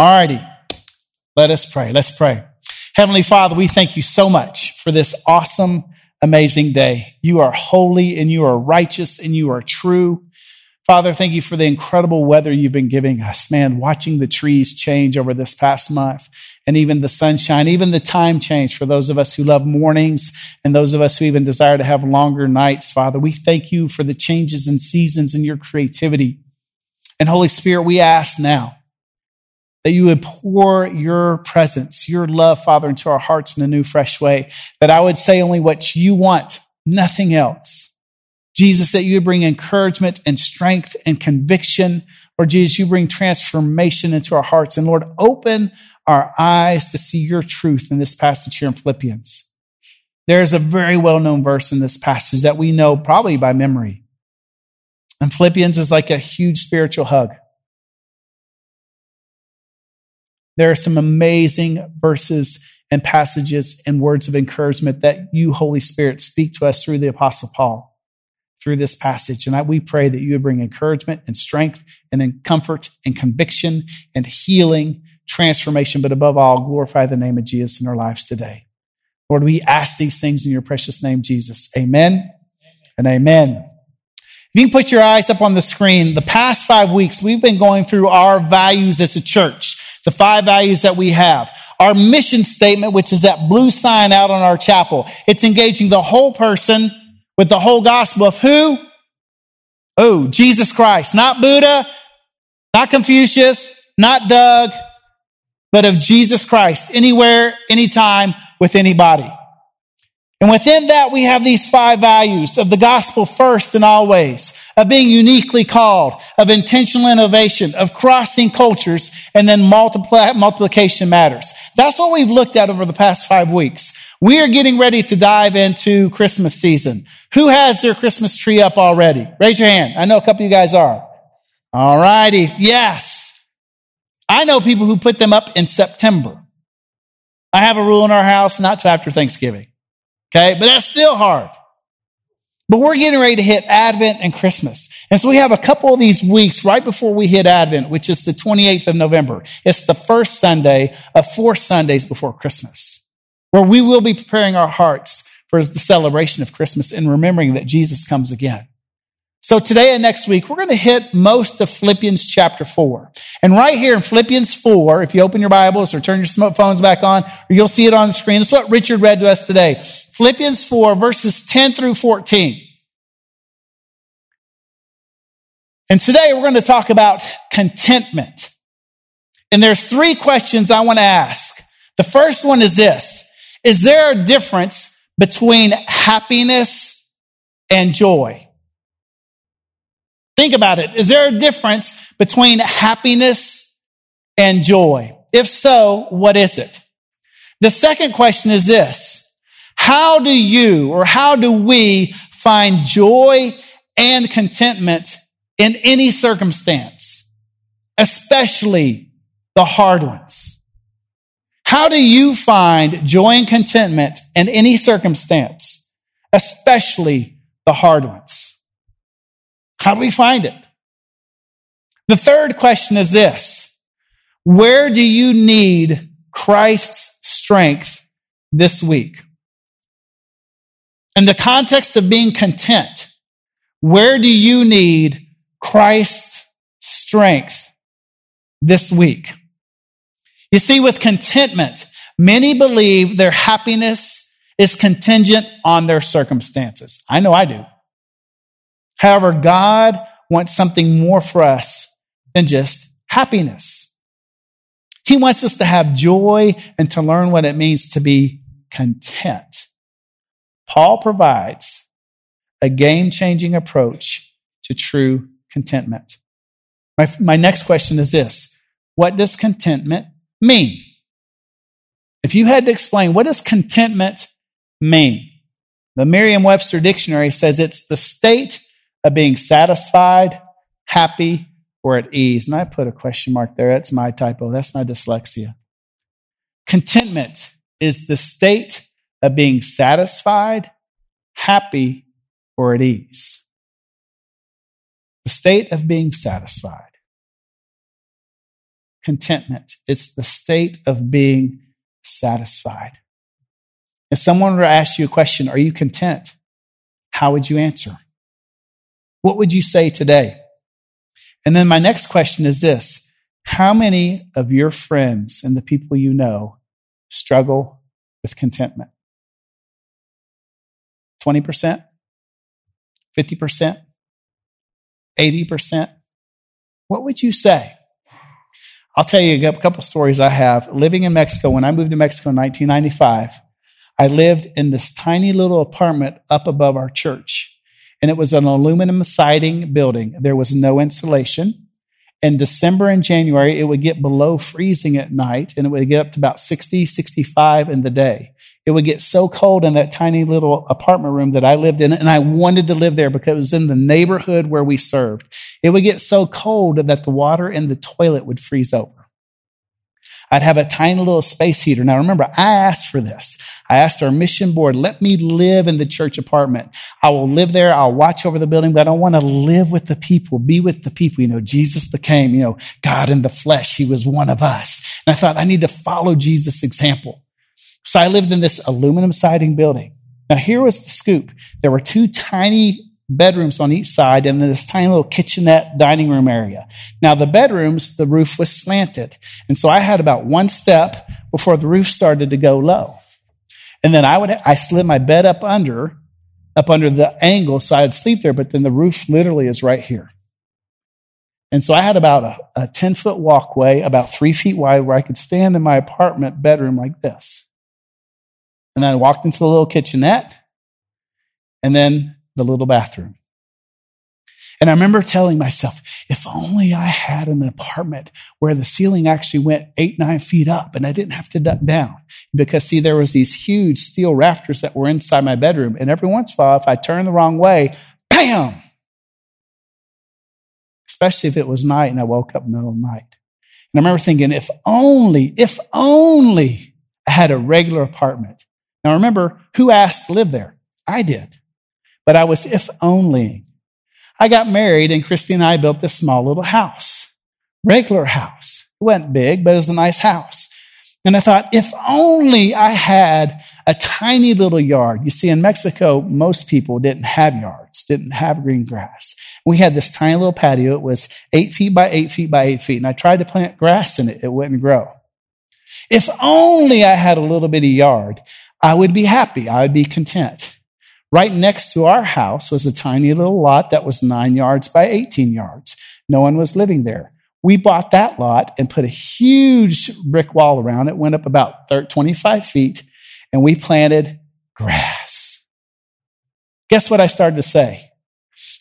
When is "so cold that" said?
356.00-357.04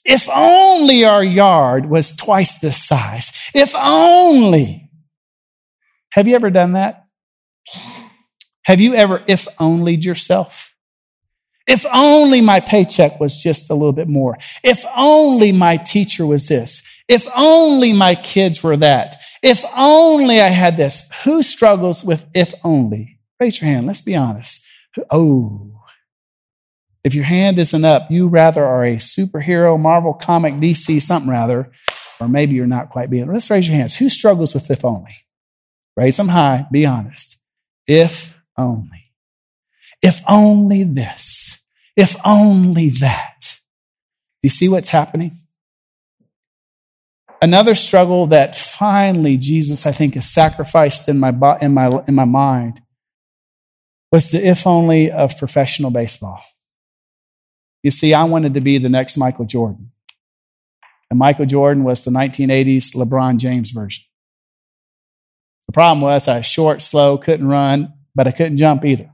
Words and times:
If 0.03 0.29
only 0.29 1.03
our 1.03 1.23
yard 1.23 1.89
was 1.89 2.15
twice 2.15 2.59
this 2.59 2.83
size. 2.83 3.33
If 3.55 3.73
only. 3.75 4.91
Have 6.11 6.27
you 6.27 6.35
ever 6.35 6.51
done 6.51 6.73
that? 6.73 7.05
Have 8.65 8.79
you 8.79 8.93
ever 8.93 9.23
if 9.27 9.47
only 9.59 9.95
yourself? 9.95 10.74
If 11.67 11.85
only 11.91 12.41
my 12.41 12.59
paycheck 12.59 13.19
was 13.19 13.41
just 13.41 13.69
a 13.69 13.73
little 13.73 13.93
bit 13.93 14.07
more. 14.07 14.37
If 14.63 14.85
only 14.95 15.51
my 15.51 15.77
teacher 15.77 16.25
was 16.25 16.47
this. 16.47 16.83
If 17.07 17.27
only 17.35 17.93
my 17.93 18.15
kids 18.15 18.61
were 18.61 18.77
that. 18.77 19.17
If 19.41 19.63
only 19.75 20.41
I 20.41 20.49
had 20.49 20.77
this. 20.77 21.09
Who 21.23 21.41
struggles 21.43 22.03
with 22.03 22.25
if 22.33 22.53
only? 22.63 23.19
Raise 23.39 23.61
your 23.61 23.69
hand. 23.69 23.87
Let's 23.87 24.01
be 24.01 24.15
honest. 24.15 24.63
Oh. 25.09 25.71
If 27.03 27.13
your 27.13 27.25
hand 27.25 27.59
isn't 27.59 27.85
up, 27.85 28.09
you 28.09 28.27
rather 28.27 28.65
are 28.65 28.83
a 28.83 28.95
superhero, 28.95 29.79
Marvel 29.79 30.13
comic, 30.13 30.55
DC, 30.55 31.01
something 31.01 31.29
rather, 31.29 31.71
or 32.19 32.27
maybe 32.27 32.55
you're 32.55 32.65
not 32.65 32.89
quite 32.89 33.11
being. 33.11 33.31
Let's 33.31 33.49
raise 33.51 33.67
your 33.67 33.77
hands. 33.77 33.95
Who 33.97 34.09
struggles 34.09 34.55
with 34.55 34.71
if 34.71 34.83
only? 34.83 35.25
Raise 35.95 36.17
them 36.17 36.29
high. 36.29 36.65
Be 36.71 36.85
honest. 36.85 37.37
If 37.87 38.33
only. 38.57 39.04
If 40.01 40.21
only 40.27 40.83
this. 40.83 41.63
If 41.95 42.15
only 42.25 42.89
that. 42.89 43.57
You 44.43 44.49
see 44.49 44.69
what's 44.69 44.89
happening? 44.89 45.39
Another 47.41 47.75
struggle 47.75 48.27
that 48.27 48.55
finally 48.55 49.37
Jesus, 49.37 49.85
I 49.85 49.91
think, 49.91 50.15
has 50.15 50.31
sacrificed 50.31 51.09
in 51.09 51.19
my, 51.19 51.29
in 51.61 51.73
my, 51.73 52.03
in 52.07 52.15
my 52.15 52.25
mind 52.25 52.81
was 54.11 54.31
the 54.31 54.45
if 54.45 54.65
only 54.65 55.11
of 55.11 55.37
professional 55.37 55.91
baseball. 55.91 56.41
You 57.83 57.91
see, 57.91 58.13
I 58.13 58.23
wanted 58.23 58.53
to 58.55 58.61
be 58.61 58.77
the 58.77 58.89
next 58.89 59.17
Michael 59.17 59.45
Jordan. 59.45 59.91
And 61.09 61.19
Michael 61.19 61.45
Jordan 61.45 61.83
was 61.83 62.03
the 62.03 62.11
1980s 62.11 62.95
LeBron 62.95 63.37
James 63.37 63.71
version. 63.71 64.05
The 65.67 65.73
problem 65.73 66.01
was 66.01 66.27
I 66.27 66.37
was 66.37 66.45
short, 66.45 66.81
slow, 66.81 67.17
couldn't 67.17 67.47
run, 67.47 67.93
but 68.15 68.27
I 68.27 68.31
couldn't 68.31 68.57
jump 68.57 68.85
either. 68.85 69.11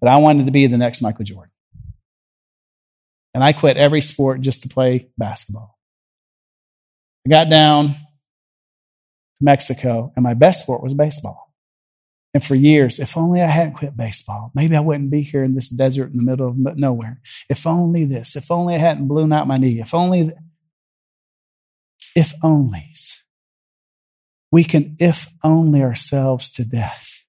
But 0.00 0.10
I 0.10 0.16
wanted 0.16 0.46
to 0.46 0.52
be 0.52 0.66
the 0.66 0.78
next 0.78 1.02
Michael 1.02 1.24
Jordan. 1.24 1.52
And 3.34 3.44
I 3.44 3.52
quit 3.52 3.76
every 3.76 4.00
sport 4.00 4.40
just 4.40 4.62
to 4.62 4.68
play 4.68 5.10
basketball. 5.16 5.78
I 7.26 7.30
got 7.30 7.50
down 7.50 7.88
to 7.88 7.96
Mexico, 9.40 10.12
and 10.16 10.22
my 10.22 10.34
best 10.34 10.62
sport 10.62 10.82
was 10.82 10.94
baseball. 10.94 11.52
And 12.32 12.44
for 12.44 12.54
years, 12.54 12.98
if 12.98 13.16
only 13.16 13.42
I 13.42 13.46
hadn't 13.46 13.74
quit 13.74 13.96
baseball, 13.96 14.52
maybe 14.54 14.76
I 14.76 14.80
wouldn't 14.80 15.10
be 15.10 15.22
here 15.22 15.42
in 15.42 15.54
this 15.54 15.68
desert 15.68 16.10
in 16.12 16.16
the 16.16 16.22
middle 16.22 16.48
of 16.48 16.56
nowhere. 16.56 17.20
If 17.48 17.66
only 17.66 18.04
this, 18.04 18.36
if 18.36 18.50
only 18.50 18.74
I 18.74 18.78
hadn't 18.78 19.08
blown 19.08 19.32
out 19.32 19.48
my 19.48 19.58
knee, 19.58 19.80
if 19.80 19.94
only, 19.94 20.24
th- 20.24 20.34
if 22.14 22.32
onlys. 22.40 23.16
We 24.52 24.64
can 24.64 24.96
if 24.98 25.28
only 25.44 25.82
ourselves 25.82 26.50
to 26.52 26.64
death 26.64 27.19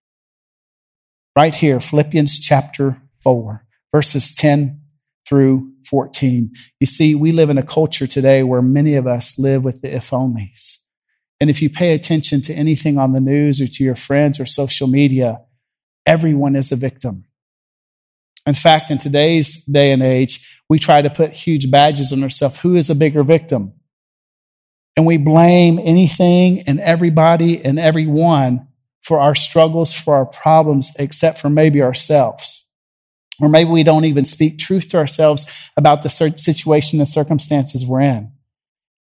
right 1.36 1.56
here, 1.56 1.80
Philippians 1.80 2.40
chapter 2.40 3.02
4, 3.20 3.66
verses 3.94 4.34
10 4.34 4.82
through 5.28 5.72
14. 5.86 6.52
You 6.80 6.88
see, 6.88 7.16
we 7.16 7.32
live 7.32 7.50
in 7.50 7.58
a 7.58 7.64
culture 7.64 8.08
today 8.08 8.44
where 8.44 8.62
many 8.62 8.96
of 8.96 9.08
us 9.08 9.40
live 9.40 9.64
with 9.64 9.82
the 9.82 9.96
if 9.96 10.10
onlys. 10.10 10.78
And 11.40 11.50
if 11.50 11.62
you 11.62 11.70
pay 11.70 11.94
attention 11.94 12.42
to 12.44 12.54
anything 12.54 12.98
on 12.98 13.14
the 13.14 13.20
news 13.20 13.62
or 13.62 13.68
to 13.68 13.84
your 13.84 13.96
friends 13.96 14.40
or 14.40 14.46
social 14.46 14.88
media, 14.88 15.42
everyone 16.06 16.56
is 16.56 16.72
a 16.72 16.76
victim. 16.76 17.26
In 18.46 18.56
fact, 18.56 18.92
in 18.92 18.98
today's 18.98 19.64
day 19.66 19.92
and 19.92 20.04
age, 20.04 20.48
we 20.70 20.80
try 20.80 21.02
to 21.02 21.10
put 21.10 21.34
huge 21.34 21.70
badges 21.70 22.12
on 22.12 22.24
ourselves. 22.24 22.60
Who 22.60 22.76
is 22.76 22.90
a 22.90 22.96
bigger 22.96 23.24
victim? 23.24 23.74
And 24.98 25.06
we 25.06 25.18
blame 25.18 25.80
anything 25.80 26.64
and 26.68 26.80
everybody 26.80 27.64
and 27.64 27.80
everyone 27.80 28.68
for 29.02 29.20
our 29.20 29.36
struggles, 29.36 29.94
for 29.94 30.16
our 30.16 30.26
problems, 30.26 30.94
except 31.00 31.40
for 31.40 31.50
maybe 31.50 31.82
ourselves. 31.82 32.68
Or 33.40 33.50
maybe 33.50 33.72
we 33.72 33.84
don't 33.84 34.06
even 34.06 34.26
speak 34.26 34.60
truth 34.60 34.90
to 34.90 34.98
ourselves 34.98 35.48
about 35.76 36.04
the 36.04 36.10
situation 36.10 37.00
and 37.00 37.08
circumstances 37.08 37.86
we're 37.86 38.02
in. 38.02 38.32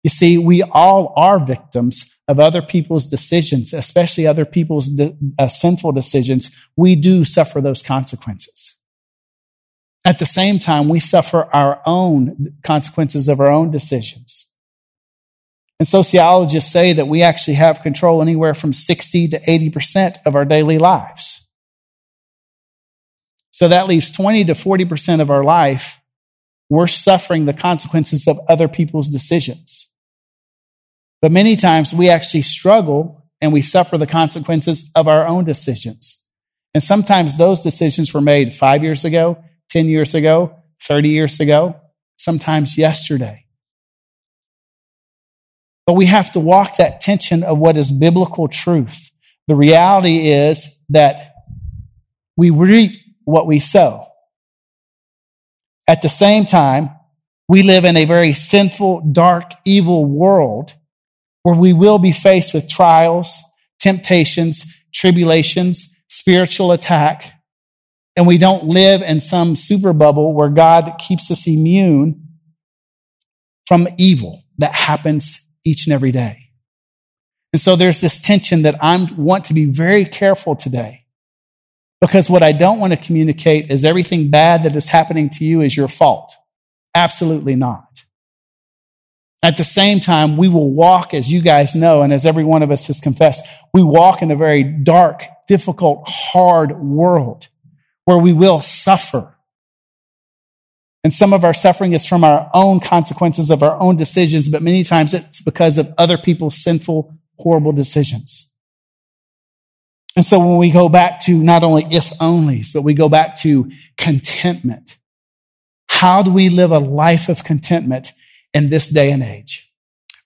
You 0.03 0.09
see, 0.09 0.37
we 0.37 0.63
all 0.63 1.13
are 1.17 1.43
victims 1.43 2.13
of 2.27 2.39
other 2.39 2.61
people's 2.61 3.05
decisions, 3.05 3.73
especially 3.73 4.25
other 4.25 4.45
people's 4.45 4.87
de- 4.87 5.17
uh, 5.37 5.47
sinful 5.47 5.91
decisions. 5.91 6.55
We 6.77 6.95
do 6.95 7.23
suffer 7.25 7.59
those 7.59 7.83
consequences. 7.83 8.77
At 10.05 10.19
the 10.19 10.25
same 10.25 10.59
time, 10.59 10.87
we 10.87 10.99
suffer 10.99 11.49
our 11.53 11.81
own 11.85 12.53
consequences 12.63 13.27
of 13.27 13.41
our 13.41 13.51
own 13.51 13.71
decisions. 13.71 14.48
And 15.79 15.87
sociologists 15.87 16.71
say 16.71 16.93
that 16.93 17.07
we 17.07 17.23
actually 17.23 17.53
have 17.53 17.81
control 17.81 18.21
anywhere 18.21 18.53
from 18.53 18.73
60 18.73 19.29
to 19.29 19.39
80% 19.39 20.17
of 20.25 20.35
our 20.35 20.43
daily 20.43 20.77
lives. 20.77 21.47
So 23.51 23.69
that 23.69 23.87
leaves 23.87 24.11
20 24.11 24.45
to 24.45 24.53
40% 24.53 25.21
of 25.21 25.29
our 25.29 25.43
life, 25.43 25.99
we're 26.69 26.87
suffering 26.87 27.45
the 27.45 27.53
consequences 27.53 28.27
of 28.27 28.39
other 28.47 28.67
people's 28.67 29.07
decisions. 29.07 29.91
But 31.21 31.31
many 31.31 31.55
times 31.55 31.93
we 31.93 32.09
actually 32.09 32.43
struggle 32.43 33.25
and 33.41 33.51
we 33.51 33.61
suffer 33.61 33.97
the 33.97 34.07
consequences 34.07 34.91
of 34.95 35.07
our 35.07 35.25
own 35.27 35.45
decisions. 35.45 36.27
And 36.73 36.83
sometimes 36.83 37.37
those 37.37 37.61
decisions 37.61 38.13
were 38.13 38.21
made 38.21 38.53
five 38.53 38.83
years 38.83 39.03
ago, 39.03 39.43
10 39.69 39.87
years 39.87 40.13
ago, 40.13 40.55
30 40.83 41.09
years 41.09 41.39
ago, 41.39 41.75
sometimes 42.17 42.77
yesterday. 42.77 43.45
But 45.89 45.95
we 45.95 46.05
have 46.05 46.29
to 46.33 46.39
walk 46.39 46.77
that 46.77 47.01
tension 47.01 47.41
of 47.41 47.57
what 47.57 47.75
is 47.75 47.91
biblical 47.91 48.47
truth. 48.47 49.09
The 49.47 49.55
reality 49.55 50.29
is 50.29 50.77
that 50.89 51.33
we 52.37 52.51
reap 52.51 52.91
what 53.23 53.47
we 53.47 53.59
sow. 53.59 54.05
At 55.87 56.03
the 56.03 56.07
same 56.07 56.45
time, 56.45 56.91
we 57.47 57.63
live 57.63 57.85
in 57.85 57.97
a 57.97 58.05
very 58.05 58.33
sinful, 58.33 59.09
dark, 59.13 59.53
evil 59.65 60.05
world 60.05 60.75
where 61.41 61.55
we 61.55 61.73
will 61.73 61.97
be 61.97 62.11
faced 62.11 62.53
with 62.53 62.69
trials, 62.69 63.41
temptations, 63.79 64.71
tribulations, 64.93 65.91
spiritual 66.07 66.71
attack, 66.71 67.33
and 68.15 68.27
we 68.27 68.37
don't 68.37 68.65
live 68.65 69.01
in 69.01 69.21
some 69.21 69.55
super 69.55 69.93
bubble 69.93 70.35
where 70.35 70.49
God 70.49 70.99
keeps 70.99 71.31
us 71.31 71.47
immune 71.47 72.27
from 73.65 73.87
evil 73.97 74.43
that 74.59 74.75
happens 74.75 75.48
each 75.65 75.85
and 75.85 75.93
every 75.93 76.11
day. 76.11 76.49
And 77.51 77.59
so 77.59 77.75
there's 77.75 78.01
this 78.01 78.19
tension 78.19 78.61
that 78.63 78.83
I 78.83 79.07
want 79.17 79.45
to 79.45 79.53
be 79.53 79.65
very 79.65 80.05
careful 80.05 80.55
today. 80.55 81.05
Because 82.01 82.29
what 82.29 82.43
I 82.43 82.53
don't 82.53 82.79
want 82.79 82.93
to 82.93 82.97
communicate 82.97 83.69
is 83.69 83.83
everything 83.83 84.29
bad 84.29 84.63
that 84.63 84.75
is 84.75 84.87
happening 84.87 85.29
to 85.31 85.45
you 85.45 85.61
is 85.61 85.75
your 85.75 85.89
fault. 85.89 86.35
Absolutely 86.95 87.55
not. 87.55 88.03
At 89.41 89.57
the 89.57 89.63
same 89.63 89.99
time, 89.99 90.37
we 90.37 90.49
will 90.49 90.69
walk, 90.69 91.13
as 91.13 91.31
you 91.31 91.41
guys 91.41 91.75
know, 91.75 92.01
and 92.01 92.13
as 92.13 92.25
every 92.25 92.43
one 92.43 92.61
of 92.61 92.71
us 92.71 92.87
has 92.87 92.99
confessed, 92.99 93.45
we 93.73 93.81
walk 93.81 94.21
in 94.21 94.31
a 94.31 94.35
very 94.35 94.63
dark, 94.63 95.23
difficult, 95.47 96.03
hard 96.07 96.79
world 96.79 97.47
where 98.05 98.17
we 98.17 98.33
will 98.33 98.61
suffer. 98.61 99.35
And 101.03 101.13
some 101.13 101.33
of 101.33 101.45
our 101.45 101.53
suffering 101.53 101.93
is 101.93 102.05
from 102.05 102.23
our 102.23 102.49
own 102.53 102.79
consequences 102.79 103.49
of 103.49 103.63
our 103.63 103.79
own 103.79 103.95
decisions, 103.95 104.49
but 104.49 104.61
many 104.61 104.83
times 104.83 105.13
it's 105.13 105.41
because 105.41 105.77
of 105.77 105.93
other 105.97 106.17
people's 106.17 106.61
sinful, 106.61 107.15
horrible 107.37 107.71
decisions. 107.71 108.53
And 110.15 110.25
so 110.25 110.39
when 110.39 110.57
we 110.57 110.71
go 110.71 110.89
back 110.89 111.21
to 111.21 111.41
not 111.41 111.63
only 111.63 111.85
if 111.89 112.09
onlys, 112.19 112.73
but 112.73 112.81
we 112.81 112.93
go 112.93 113.07
back 113.07 113.37
to 113.37 113.71
contentment. 113.97 114.97
How 115.87 116.21
do 116.21 116.31
we 116.31 116.49
live 116.49 116.71
a 116.71 116.79
life 116.79 117.29
of 117.29 117.43
contentment 117.43 118.11
in 118.53 118.69
this 118.69 118.89
day 118.89 119.11
and 119.11 119.23
age? 119.23 119.71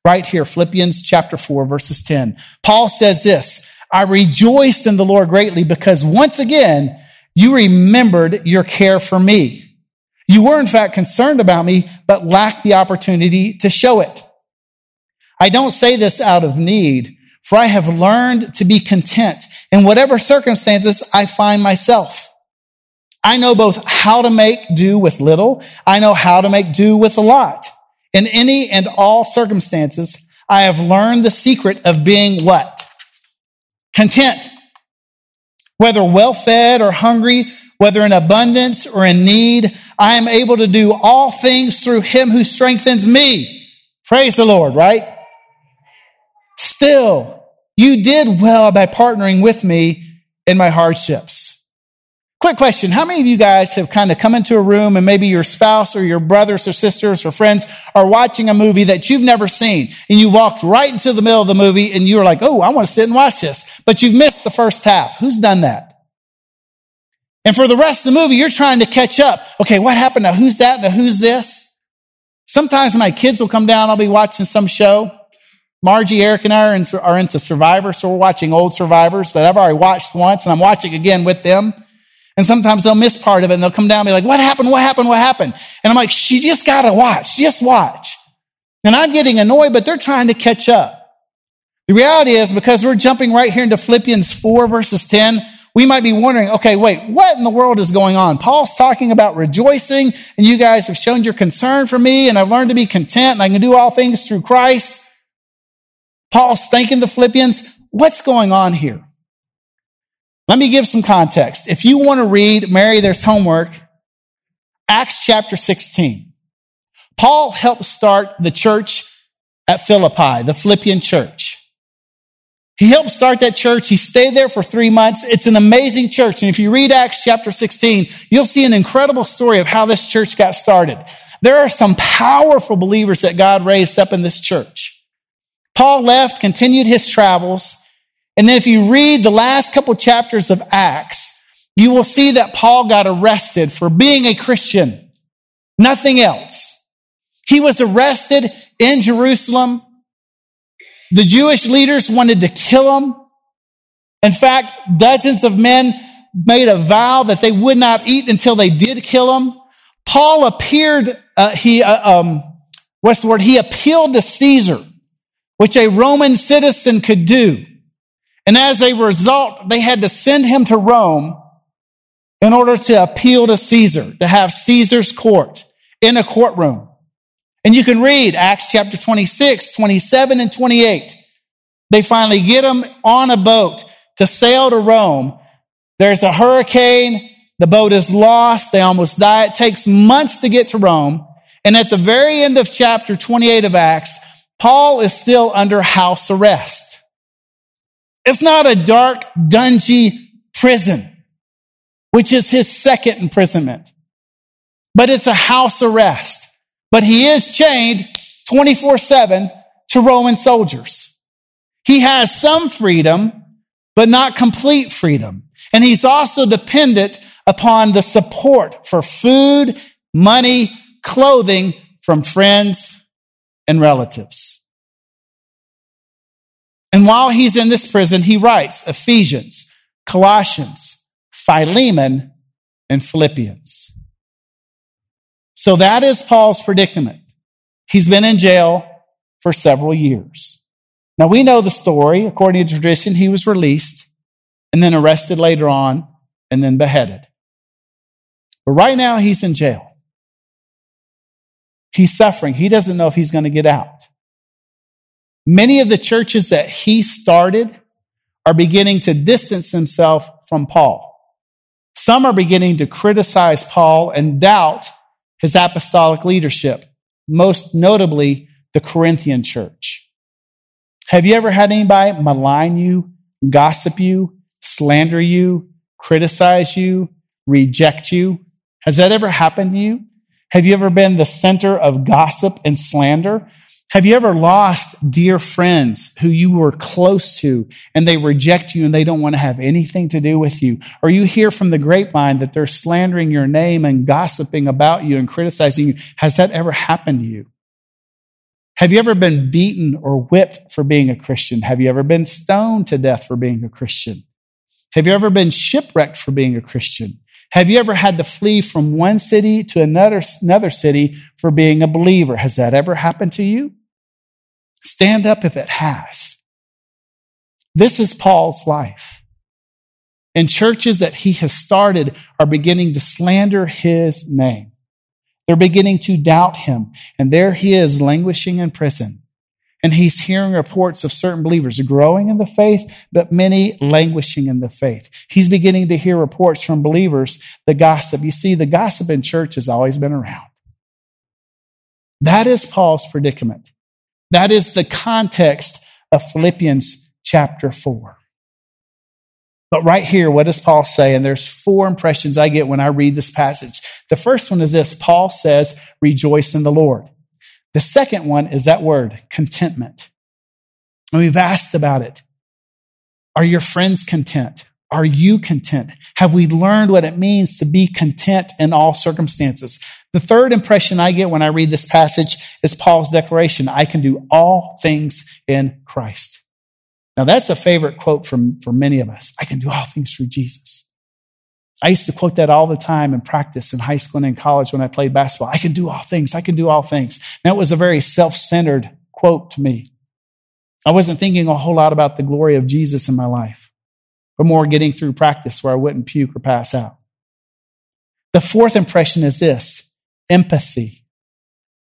Right 0.05 0.25
here, 0.25 0.45
Philippians 0.45 1.01
chapter 1.03 1.37
4, 1.37 1.65
verses 1.65 2.01
10. 2.03 2.37
Paul 2.63 2.89
says 2.89 3.23
this, 3.23 3.65
I 3.91 4.03
rejoiced 4.03 4.87
in 4.87 4.97
the 4.97 5.05
Lord 5.05 5.29
greatly 5.29 5.63
because 5.63 6.03
once 6.03 6.39
again, 6.39 6.99
you 7.35 7.55
remembered 7.55 8.47
your 8.47 8.63
care 8.63 8.99
for 8.99 9.19
me. 9.19 9.62
You 10.33 10.41
were 10.41 10.59
in 10.59 10.65
fact 10.65 10.95
concerned 10.95 11.39
about 11.39 11.63
me, 11.63 11.91
but 12.07 12.25
lacked 12.25 12.63
the 12.63 12.73
opportunity 12.73 13.53
to 13.59 13.69
show 13.69 13.99
it. 13.99 14.23
I 15.39 15.49
don't 15.49 15.71
say 15.71 15.95
this 15.95 16.19
out 16.19 16.43
of 16.43 16.57
need, 16.57 17.15
for 17.43 17.59
I 17.59 17.65
have 17.65 17.87
learned 17.87 18.55
to 18.55 18.65
be 18.65 18.79
content 18.79 19.43
in 19.71 19.83
whatever 19.83 20.17
circumstances 20.17 21.03
I 21.13 21.27
find 21.27 21.61
myself. 21.61 22.31
I 23.23 23.37
know 23.37 23.53
both 23.53 23.83
how 23.85 24.23
to 24.23 24.31
make 24.31 24.57
do 24.73 24.97
with 24.97 25.21
little. 25.21 25.61
I 25.85 25.99
know 25.99 26.15
how 26.15 26.41
to 26.41 26.49
make 26.49 26.73
do 26.73 26.97
with 26.97 27.19
a 27.19 27.21
lot. 27.21 27.67
In 28.11 28.25
any 28.25 28.71
and 28.71 28.87
all 28.87 29.25
circumstances, 29.25 30.17
I 30.49 30.61
have 30.61 30.79
learned 30.79 31.25
the 31.25 31.29
secret 31.29 31.85
of 31.85 32.03
being 32.03 32.43
what? 32.43 32.83
Content. 33.95 34.49
Whether 35.77 36.03
well 36.03 36.33
fed 36.33 36.81
or 36.81 36.91
hungry, 36.91 37.53
whether 37.83 38.05
in 38.05 38.13
abundance 38.13 38.87
or 38.87 39.05
in 39.05 39.25
need, 39.25 39.77
I 39.99 40.13
am 40.13 40.29
able 40.29 40.55
to 40.55 40.67
do 40.67 40.93
all 40.93 41.31
things 41.31 41.83
through 41.83 41.99
him 41.99 42.29
who 42.29 42.45
strengthens 42.45 43.05
me. 43.05 43.67
Praise 44.05 44.37
the 44.37 44.45
Lord, 44.45 44.73
right? 44.73 45.03
Still, 46.57 47.43
you 47.75 48.01
did 48.01 48.39
well 48.41 48.71
by 48.71 48.85
partnering 48.85 49.41
with 49.41 49.65
me 49.65 50.21
in 50.47 50.55
my 50.55 50.69
hardships. 50.69 51.61
Quick 52.39 52.55
question. 52.55 52.89
How 52.89 53.03
many 53.03 53.19
of 53.19 53.27
you 53.27 53.35
guys 53.35 53.75
have 53.75 53.89
kind 53.89 54.13
of 54.13 54.17
come 54.17 54.33
into 54.33 54.55
a 54.55 54.61
room 54.61 54.95
and 54.95 55.05
maybe 55.05 55.27
your 55.27 55.43
spouse 55.43 55.93
or 55.93 56.05
your 56.05 56.21
brothers 56.21 56.69
or 56.69 56.71
sisters 56.71 57.25
or 57.25 57.33
friends 57.33 57.67
are 57.93 58.07
watching 58.07 58.47
a 58.47 58.53
movie 58.53 58.85
that 58.85 59.09
you've 59.09 59.21
never 59.21 59.49
seen 59.49 59.93
and 60.07 60.17
you 60.17 60.29
walked 60.29 60.63
right 60.63 60.93
into 60.93 61.11
the 61.11 61.21
middle 61.21 61.41
of 61.41 61.47
the 61.47 61.53
movie 61.53 61.91
and 61.91 62.07
you 62.07 62.15
were 62.15 62.23
like, 62.23 62.39
Oh, 62.41 62.61
I 62.61 62.69
want 62.69 62.87
to 62.87 62.93
sit 62.93 63.03
and 63.03 63.13
watch 63.13 63.41
this, 63.41 63.65
but 63.85 64.01
you've 64.01 64.15
missed 64.15 64.45
the 64.45 64.51
first 64.51 64.85
half. 64.85 65.17
Who's 65.17 65.37
done 65.37 65.61
that? 65.61 65.92
And 67.45 67.55
for 67.55 67.67
the 67.67 67.75
rest 67.75 68.05
of 68.05 68.13
the 68.13 68.19
movie, 68.19 68.35
you're 68.35 68.49
trying 68.49 68.79
to 68.79 68.85
catch 68.85 69.19
up. 69.19 69.41
Okay, 69.59 69.79
what 69.79 69.97
happened? 69.97 70.23
Now 70.23 70.33
who's 70.33 70.59
that? 70.59 70.81
Now 70.81 70.89
who's 70.89 71.19
this? 71.19 71.69
Sometimes 72.47 72.95
my 72.95 73.11
kids 73.11 73.39
will 73.39 73.49
come 73.49 73.65
down. 73.65 73.89
I'll 73.89 73.97
be 73.97 74.07
watching 74.07 74.45
some 74.45 74.67
show. 74.67 75.11
Margie, 75.81 76.23
Eric, 76.23 76.45
and 76.45 76.53
I 76.53 76.69
are, 76.69 76.75
in, 76.75 76.85
are 77.01 77.17
into 77.17 77.39
Survivor, 77.39 77.91
so 77.91 78.09
we're 78.09 78.17
watching 78.17 78.53
old 78.53 78.73
Survivors 78.73 79.33
that 79.33 79.45
I've 79.45 79.57
already 79.57 79.77
watched 79.77 80.15
once, 80.15 80.45
and 80.45 80.53
I'm 80.53 80.59
watching 80.59 80.93
again 80.93 81.25
with 81.25 81.43
them. 81.43 81.73
And 82.37 82.45
sometimes 82.45 82.83
they'll 82.83 82.95
miss 82.95 83.17
part 83.17 83.43
of 83.43 83.51
it, 83.51 83.55
and 83.55 83.61
they'll 83.61 83.69
come 83.69 83.89
down 83.89 83.99
and 83.99 84.07
be 84.07 84.13
like, 84.13 84.23
"What 84.23 84.39
happened? 84.39 84.71
What 84.71 84.81
happened? 84.81 85.09
What 85.09 85.17
happened?" 85.17 85.53
And 85.83 85.91
I'm 85.91 85.95
like, 85.97 86.09
"She 86.09 86.39
just 86.39 86.65
gotta 86.65 86.93
watch. 86.93 87.35
Just 87.35 87.61
watch." 87.61 88.15
And 88.85 88.95
I'm 88.95 89.11
getting 89.11 89.39
annoyed, 89.39 89.73
but 89.73 89.85
they're 89.85 89.97
trying 89.97 90.29
to 90.29 90.33
catch 90.33 90.69
up. 90.69 90.99
The 91.87 91.93
reality 91.93 92.31
is, 92.31 92.53
because 92.53 92.85
we're 92.85 92.95
jumping 92.95 93.33
right 93.33 93.51
here 93.51 93.63
into 93.63 93.77
Philippians 93.77 94.31
4 94.31 94.67
verses 94.67 95.05
10, 95.05 95.45
we 95.75 95.85
might 95.85 96.03
be 96.03 96.13
wondering, 96.13 96.49
okay, 96.49 96.75
wait, 96.75 97.09
what 97.09 97.35
in 97.35 97.43
the 97.43 97.49
world 97.49 97.79
is 97.79 97.91
going 97.91 98.15
on? 98.15 98.37
Paul's 98.37 98.75
talking 98.75 99.11
about 99.11 99.35
rejoicing 99.35 100.13
and 100.37 100.45
you 100.45 100.57
guys 100.57 100.87
have 100.87 100.97
shown 100.97 101.23
your 101.23 101.33
concern 101.33 101.87
for 101.87 101.97
me 101.97 102.29
and 102.29 102.37
I've 102.37 102.49
learned 102.49 102.69
to 102.69 102.75
be 102.75 102.85
content 102.85 103.33
and 103.33 103.41
I 103.41 103.49
can 103.49 103.59
do 103.59 103.75
all 103.75 103.89
things 103.89 104.27
through 104.27 104.43
Christ. 104.43 105.01
Paul's 106.31 106.67
thanking 106.67 106.99
the 106.99 107.07
Philippians. 107.07 107.67
What's 107.89 108.21
going 108.21 108.51
on 108.51 108.73
here? 108.73 109.03
Let 110.47 110.59
me 110.59 110.69
give 110.69 110.87
some 110.87 111.01
context. 111.01 111.67
If 111.67 111.85
you 111.85 111.97
want 111.97 112.19
to 112.19 112.27
read, 112.27 112.69
Mary, 112.69 112.99
there's 112.99 113.23
homework. 113.23 113.69
Acts 114.87 115.25
chapter 115.25 115.55
16. 115.55 116.33
Paul 117.17 117.51
helped 117.51 117.85
start 117.85 118.29
the 118.39 118.51
church 118.51 119.05
at 119.67 119.85
Philippi, 119.87 120.43
the 120.43 120.53
Philippian 120.53 120.99
church. 120.99 121.52
He 122.77 122.89
helped 122.89 123.11
start 123.11 123.39
that 123.41 123.55
church. 123.55 123.89
He 123.89 123.97
stayed 123.97 124.35
there 124.35 124.49
for 124.49 124.63
three 124.63 124.89
months. 124.89 125.23
It's 125.23 125.45
an 125.45 125.55
amazing 125.55 126.09
church. 126.09 126.41
And 126.41 126.49
if 126.49 126.57
you 126.57 126.71
read 126.71 126.91
Acts 126.91 127.23
chapter 127.23 127.51
16, 127.51 128.09
you'll 128.29 128.45
see 128.45 128.65
an 128.65 128.73
incredible 128.73 129.25
story 129.25 129.59
of 129.59 129.67
how 129.67 129.85
this 129.85 130.07
church 130.07 130.37
got 130.37 130.55
started. 130.55 131.03
There 131.41 131.59
are 131.59 131.69
some 131.69 131.95
powerful 131.95 132.75
believers 132.75 133.21
that 133.21 133.37
God 133.37 133.65
raised 133.65 133.99
up 133.99 134.11
in 134.11 134.21
this 134.21 134.39
church. 134.39 135.03
Paul 135.75 136.01
left, 136.01 136.41
continued 136.41 136.87
his 136.87 137.07
travels. 137.07 137.75
And 138.37 138.49
then 138.49 138.57
if 138.57 138.65
you 138.65 138.91
read 138.91 139.23
the 139.23 139.29
last 139.29 139.73
couple 139.73 139.93
chapters 139.95 140.49
of 140.49 140.61
Acts, 140.71 141.31
you 141.75 141.91
will 141.91 142.03
see 142.03 142.33
that 142.33 142.53
Paul 142.53 142.87
got 142.87 143.05
arrested 143.07 143.71
for 143.71 143.89
being 143.89 144.25
a 144.25 144.35
Christian. 144.35 145.11
Nothing 145.77 146.19
else. 146.19 146.71
He 147.45 147.59
was 147.59 147.81
arrested 147.81 148.51
in 148.79 149.01
Jerusalem 149.01 149.81
The 151.11 151.23
Jewish 151.23 151.65
leaders 151.67 152.09
wanted 152.09 152.41
to 152.41 152.47
kill 152.47 152.97
him. 152.97 153.15
In 154.21 154.31
fact, 154.31 154.71
dozens 154.97 155.43
of 155.43 155.57
men 155.57 155.93
made 156.33 156.67
a 156.67 156.77
vow 156.77 157.23
that 157.23 157.41
they 157.41 157.51
would 157.51 157.77
not 157.77 158.07
eat 158.07 158.29
until 158.29 158.55
they 158.55 158.69
did 158.69 159.03
kill 159.03 159.37
him. 159.37 159.53
Paul 160.05 160.45
appeared, 160.47 161.17
uh, 161.37 161.55
he, 161.55 161.83
uh, 161.83 162.19
um, 162.19 162.43
what's 163.01 163.21
the 163.21 163.27
word? 163.27 163.41
He 163.41 163.57
appealed 163.57 164.13
to 164.13 164.21
Caesar, 164.21 164.83
which 165.57 165.77
a 165.77 165.87
Roman 165.87 166.35
citizen 166.35 167.01
could 167.01 167.25
do. 167.25 167.65
And 168.45 168.57
as 168.57 168.81
a 168.81 168.93
result, 168.93 169.69
they 169.69 169.79
had 169.79 170.01
to 170.01 170.09
send 170.09 170.45
him 170.45 170.65
to 170.65 170.77
Rome 170.77 171.39
in 172.41 172.51
order 172.51 172.75
to 172.75 173.03
appeal 173.03 173.47
to 173.47 173.57
Caesar, 173.57 174.13
to 174.19 174.27
have 174.27 174.51
Caesar's 174.51 175.13
court 175.13 175.63
in 176.01 176.17
a 176.17 176.23
courtroom. 176.23 176.89
And 177.63 177.73
you 177.73 177.83
can 177.83 178.01
read 178.01 178.35
Acts 178.35 178.67
chapter 178.69 178.97
26, 178.97 179.71
27, 179.71 180.39
and 180.39 180.51
28. 180.51 181.15
They 181.89 182.01
finally 182.01 182.41
get 182.41 182.63
him 182.63 182.83
on 183.03 183.29
a 183.31 183.37
boat 183.37 183.85
to 184.17 184.27
sail 184.27 184.69
to 184.69 184.77
Rome. 184.77 185.39
There's 185.99 186.23
a 186.23 186.31
hurricane. 186.31 187.29
The 187.59 187.67
boat 187.67 187.93
is 187.93 188.13
lost. 188.13 188.71
They 188.71 188.81
almost 188.81 189.19
die. 189.19 189.45
It 189.45 189.55
takes 189.55 189.87
months 189.87 190.37
to 190.39 190.49
get 190.49 190.69
to 190.69 190.77
Rome. 190.77 191.25
And 191.63 191.77
at 191.77 191.89
the 191.89 191.97
very 191.97 192.41
end 192.41 192.57
of 192.57 192.69
chapter 192.69 193.15
28 193.15 193.65
of 193.65 193.75
Acts, 193.75 194.17
Paul 194.59 195.01
is 195.01 195.13
still 195.13 195.51
under 195.53 195.81
house 195.81 196.29
arrest. 196.29 196.99
It's 198.25 198.41
not 198.41 198.65
a 198.65 198.75
dark, 198.75 199.23
dungy 199.37 200.29
prison, 200.53 201.23
which 202.11 202.31
is 202.31 202.49
his 202.49 202.71
second 202.71 203.17
imprisonment, 203.17 203.91
but 204.95 205.09
it's 205.09 205.27
a 205.27 205.33
house 205.33 205.81
arrest. 205.81 206.42
But 206.93 207.03
he 207.03 207.25
is 207.25 207.49
chained 207.49 208.07
24 208.47 208.99
7 208.99 209.49
to 209.89 210.01
Roman 210.01 210.35
soldiers. 210.35 211.17
He 211.85 212.01
has 212.01 212.39
some 212.39 212.69
freedom, 212.69 213.33
but 213.95 214.09
not 214.09 214.35
complete 214.35 214.91
freedom. 214.91 215.45
And 215.73 215.83
he's 215.83 216.05
also 216.05 216.45
dependent 216.45 217.19
upon 217.47 217.93
the 217.93 218.03
support 218.03 218.85
for 218.85 219.01
food, 219.01 219.81
money, 220.13 220.69
clothing 221.01 221.73
from 222.03 222.21
friends 222.21 223.03
and 223.67 223.81
relatives. 223.81 224.63
And 226.91 227.07
while 227.07 227.31
he's 227.31 227.57
in 227.57 227.69
this 227.69 227.87
prison, 227.87 228.21
he 228.21 228.37
writes 228.37 228.87
Ephesians, 228.87 229.65
Colossians, 230.05 231.03
Philemon, 231.31 232.33
and 232.87 233.03
Philippians. 233.03 233.92
So 235.63 235.77
that 235.77 236.03
is 236.03 236.21
Paul's 236.21 236.61
predicament. 236.61 237.21
He's 237.87 238.09
been 238.09 238.25
in 238.25 238.37
jail 238.37 238.85
for 239.39 239.53
several 239.53 239.93
years. 239.93 240.61
Now 241.17 241.27
we 241.27 241.41
know 241.41 241.61
the 241.61 241.71
story. 241.71 242.25
According 242.25 242.67
to 242.67 242.73
tradition, 242.73 243.15
he 243.15 243.29
was 243.29 243.47
released 243.47 244.09
and 244.73 244.83
then 244.83 244.93
arrested 244.93 245.39
later 245.39 245.69
on 245.69 246.05
and 246.51 246.61
then 246.61 246.75
beheaded. 246.75 247.21
But 248.65 248.73
right 248.73 248.97
now 248.97 249.19
he's 249.19 249.41
in 249.41 249.53
jail. 249.53 249.89
He's 251.93 252.13
suffering. 252.13 252.55
He 252.55 252.67
doesn't 252.67 252.97
know 252.97 253.07
if 253.07 253.15
he's 253.15 253.31
going 253.31 253.45
to 253.45 253.49
get 253.49 253.65
out. 253.65 254.09
Many 255.45 255.79
of 255.79 255.87
the 255.87 255.97
churches 255.97 256.49
that 256.49 256.67
he 256.67 257.01
started 257.01 257.73
are 258.45 258.53
beginning 258.53 258.99
to 258.99 259.13
distance 259.13 259.71
themselves 259.71 260.25
from 260.45 260.67
Paul. 260.67 261.09
Some 261.95 262.25
are 262.25 262.33
beginning 262.33 262.79
to 262.79 262.85
criticize 262.85 263.63
Paul 263.63 264.09
and 264.09 264.41
doubt 264.41 264.87
his 265.43 265.55
apostolic 265.55 266.23
leadership, 266.23 266.85
most 267.27 267.75
notably 267.75 268.47
the 268.73 268.79
Corinthian 268.79 269.43
church. 269.43 270.09
Have 271.09 271.25
you 271.25 271.35
ever 271.35 271.51
had 271.51 271.69
anybody 271.69 272.19
malign 272.19 272.77
you, 272.77 273.11
gossip 273.49 273.99
you, 273.99 274.37
slander 274.61 275.19
you, 275.19 275.69
criticize 275.99 276.77
you, 276.77 277.09
reject 277.45 278.09
you? 278.13 278.39
Has 278.83 278.95
that 278.95 279.11
ever 279.11 279.29
happened 279.29 279.73
to 279.73 279.77
you? 279.77 280.05
Have 280.51 280.65
you 280.65 280.73
ever 280.75 280.89
been 280.89 281.17
the 281.17 281.25
center 281.25 281.77
of 281.77 282.05
gossip 282.05 282.61
and 282.63 282.79
slander? 282.79 283.51
Have 283.91 284.07
you 284.07 284.15
ever 284.15 284.33
lost 284.33 284.95
dear 285.11 285.37
friends 285.37 286.13
who 286.19 286.29
you 286.29 286.51
were 286.51 286.71
close 286.71 287.39
to 287.41 287.69
and 287.93 288.07
they 288.07 288.17
reject 288.17 288.73
you 288.73 288.85
and 288.85 288.93
they 288.93 289.03
don't 289.03 289.21
want 289.21 289.35
to 289.35 289.39
have 289.39 289.59
anything 289.59 290.09
to 290.09 290.19
do 290.19 290.39
with 290.39 290.63
you? 290.63 290.79
Or 291.03 291.11
you 291.11 291.25
hear 291.25 291.51
from 291.51 291.69
the 291.69 291.77
grapevine 291.77 292.39
that 292.39 292.53
they're 292.53 292.65
slandering 292.65 293.29
your 293.29 293.45
name 293.45 293.85
and 293.85 294.07
gossiping 294.07 294.67
about 294.67 295.03
you 295.03 295.17
and 295.17 295.27
criticizing 295.27 295.89
you. 295.89 295.95
Has 296.15 296.37
that 296.37 296.49
ever 296.49 296.71
happened 296.71 297.19
to 297.19 297.25
you? 297.25 297.45
Have 298.77 298.91
you 298.91 298.97
ever 298.97 299.13
been 299.13 299.51
beaten 299.51 299.95
or 300.01 300.21
whipped 300.21 300.71
for 300.71 300.83
being 300.83 301.11
a 301.11 301.15
Christian? 301.15 301.61
Have 301.61 301.79
you 301.79 301.87
ever 301.89 302.01
been 302.01 302.25
stoned 302.25 302.87
to 302.87 302.97
death 302.97 303.27
for 303.27 303.35
being 303.35 303.63
a 303.63 303.69
Christian? 303.69 304.23
Have 304.93 305.05
you 305.05 305.13
ever 305.13 305.29
been 305.29 305.51
shipwrecked 305.51 306.17
for 306.17 306.31
being 306.31 306.55
a 306.55 306.61
Christian? 306.61 307.19
Have 307.53 307.69
you 307.69 307.77
ever 307.77 307.93
had 307.93 308.17
to 308.17 308.23
flee 308.23 308.61
from 308.61 308.97
one 308.97 309.19
city 309.19 309.63
to 309.65 309.81
another, 309.83 310.21
another 310.41 310.71
city 310.71 311.21
for 311.37 311.51
being 311.51 311.83
a 311.83 311.87
believer? 311.87 312.35
Has 312.35 312.55
that 312.55 312.73
ever 312.73 312.95
happened 312.95 313.33
to 313.33 313.43
you? 313.43 313.73
Stand 314.83 315.27
up 315.27 315.45
if 315.45 315.55
it 315.55 315.69
has. 315.69 316.37
This 317.75 317.99
is 317.99 318.15
Paul's 318.15 318.65
life. 318.65 319.21
And 320.33 320.49
churches 320.49 320.97
that 320.97 321.13
he 321.13 321.33
has 321.33 321.53
started 321.53 322.15
are 322.39 322.47
beginning 322.47 322.93
to 322.93 322.99
slander 322.99 323.67
his 323.67 324.27
name. 324.27 324.71
They're 325.45 325.55
beginning 325.55 325.99
to 325.99 326.17
doubt 326.17 326.57
him. 326.57 326.93
And 327.19 327.31
there 327.31 327.53
he 327.53 327.75
is 327.75 328.01
languishing 328.01 328.57
in 328.57 328.71
prison. 328.71 329.22
And 329.83 329.93
he's 329.93 330.21
hearing 330.21 330.53
reports 330.53 331.03
of 331.03 331.11
certain 331.11 331.43
believers 331.43 331.77
growing 331.81 332.29
in 332.29 332.37
the 332.37 332.45
faith, 332.45 332.89
but 333.11 333.33
many 333.33 333.77
languishing 333.81 334.47
in 334.47 334.61
the 334.61 334.69
faith. 334.69 335.09
He's 335.29 335.49
beginning 335.49 335.89
to 335.89 335.97
hear 335.97 336.17
reports 336.17 336.61
from 336.61 336.81
believers 336.81 337.39
the 337.67 337.73
gossip. 337.73 338.21
You 338.21 338.31
see, 338.31 338.55
the 338.55 338.65
gossip 338.65 339.09
in 339.09 339.21
church 339.21 339.55
has 339.55 339.67
always 339.67 339.97
been 339.97 340.13
around. 340.13 340.47
That 342.21 342.47
is 342.47 342.65
Paul's 342.65 343.05
predicament. 343.11 343.71
That 344.31 344.51
is 344.51 344.73
the 344.73 344.85
context 344.85 345.85
of 346.13 346.23
Philippians 346.31 347.11
chapter 347.23 347.69
4. 347.69 348.17
But 349.69 349.83
right 349.83 350.03
here, 350.03 350.29
what 350.31 350.45
does 350.45 350.59
Paul 350.59 350.85
say? 350.85 351.15
And 351.15 351.25
there's 351.25 351.47
four 351.47 351.87
impressions 351.87 352.37
I 352.37 352.47
get 352.49 352.67
when 352.67 352.79
I 352.79 352.87
read 352.87 353.15
this 353.15 353.31
passage. 353.31 353.81
The 354.09 354.15
first 354.15 354.51
one 354.51 354.61
is 354.61 354.71
this 354.71 354.93
Paul 354.93 355.29
says, 355.31 355.77
rejoice 356.01 356.55
in 356.55 356.63
the 356.63 356.71
Lord. 356.71 357.09
The 357.73 357.81
second 357.81 358.25
one 358.25 358.47
is 358.47 358.65
that 358.65 358.81
word, 358.81 359.21
contentment. 359.29 360.09
And 361.11 361.21
we've 361.21 361.37
asked 361.37 361.73
about 361.73 362.01
it. 362.01 362.21
Are 363.35 363.43
your 363.43 363.59
friends 363.59 364.03
content? 364.03 364.65
Are 364.91 365.05
you 365.05 365.39
content? 365.39 365.89
Have 366.17 366.35
we 366.35 366.45
learned 366.45 366.91
what 366.91 367.03
it 367.03 367.17
means 367.17 367.57
to 367.57 367.65
be 367.65 367.87
content 367.87 368.51
in 368.59 368.73
all 368.73 368.93
circumstances? 368.93 369.79
The 370.13 370.19
third 370.19 370.53
impression 370.53 370.99
I 370.99 371.11
get 371.11 371.31
when 371.31 371.41
I 371.41 371.47
read 371.47 371.71
this 371.71 371.87
passage 371.87 372.37
is 372.61 372.75
Paul's 372.75 373.09
declaration 373.09 373.67
I 373.67 373.85
can 373.85 374.01
do 374.01 374.27
all 374.29 374.77
things 374.83 375.25
in 375.47 375.81
Christ. 375.85 376.43
Now, 377.17 377.23
that's 377.23 377.49
a 377.49 377.55
favorite 377.55 377.97
quote 377.97 378.27
from, 378.27 378.61
for 378.61 378.71
many 378.71 378.99
of 378.99 379.09
us. 379.09 379.33
I 379.39 379.45
can 379.45 379.57
do 379.57 379.69
all 379.71 379.85
things 379.85 380.13
through 380.13 380.27
Jesus. 380.27 380.89
I 381.83 381.89
used 381.89 382.05
to 382.05 382.13
quote 382.13 382.37
that 382.37 382.49
all 382.49 382.65
the 382.65 382.77
time 382.77 383.13
in 383.13 383.19
practice 383.19 383.73
in 383.73 383.79
high 383.79 383.97
school 383.97 384.19
and 384.19 384.25
in 384.25 384.35
college 384.35 384.71
when 384.71 384.81
I 384.81 384.87
played 384.87 385.13
basketball. 385.13 385.49
I 385.49 385.57
can 385.57 385.73
do 385.73 385.89
all 385.89 386.01
things. 386.01 386.33
I 386.33 386.39
can 386.39 386.55
do 386.55 386.69
all 386.69 386.81
things. 386.81 387.19
That 387.43 387.57
was 387.57 387.73
a 387.73 387.75
very 387.75 387.99
self 387.99 388.35
centered 388.35 388.89
quote 389.11 389.51
to 389.51 389.61
me. 389.61 389.91
I 390.85 390.93
wasn't 390.93 391.19
thinking 391.19 391.45
a 391.47 391.57
whole 391.57 391.75
lot 391.75 391.91
about 391.91 392.15
the 392.15 392.23
glory 392.23 392.55
of 392.55 392.67
Jesus 392.67 393.09
in 393.09 393.15
my 393.15 393.25
life, 393.25 393.69
but 394.37 394.45
more 394.45 394.65
getting 394.65 394.93
through 394.93 395.13
practice 395.13 395.61
where 395.61 395.73
I 395.73 395.77
wouldn't 395.77 396.05
puke 396.05 396.33
or 396.33 396.39
pass 396.39 396.73
out. 396.73 396.97
The 398.31 398.41
fourth 398.41 398.77
impression 398.77 399.23
is 399.23 399.39
this 399.39 399.95
empathy. 400.29 401.05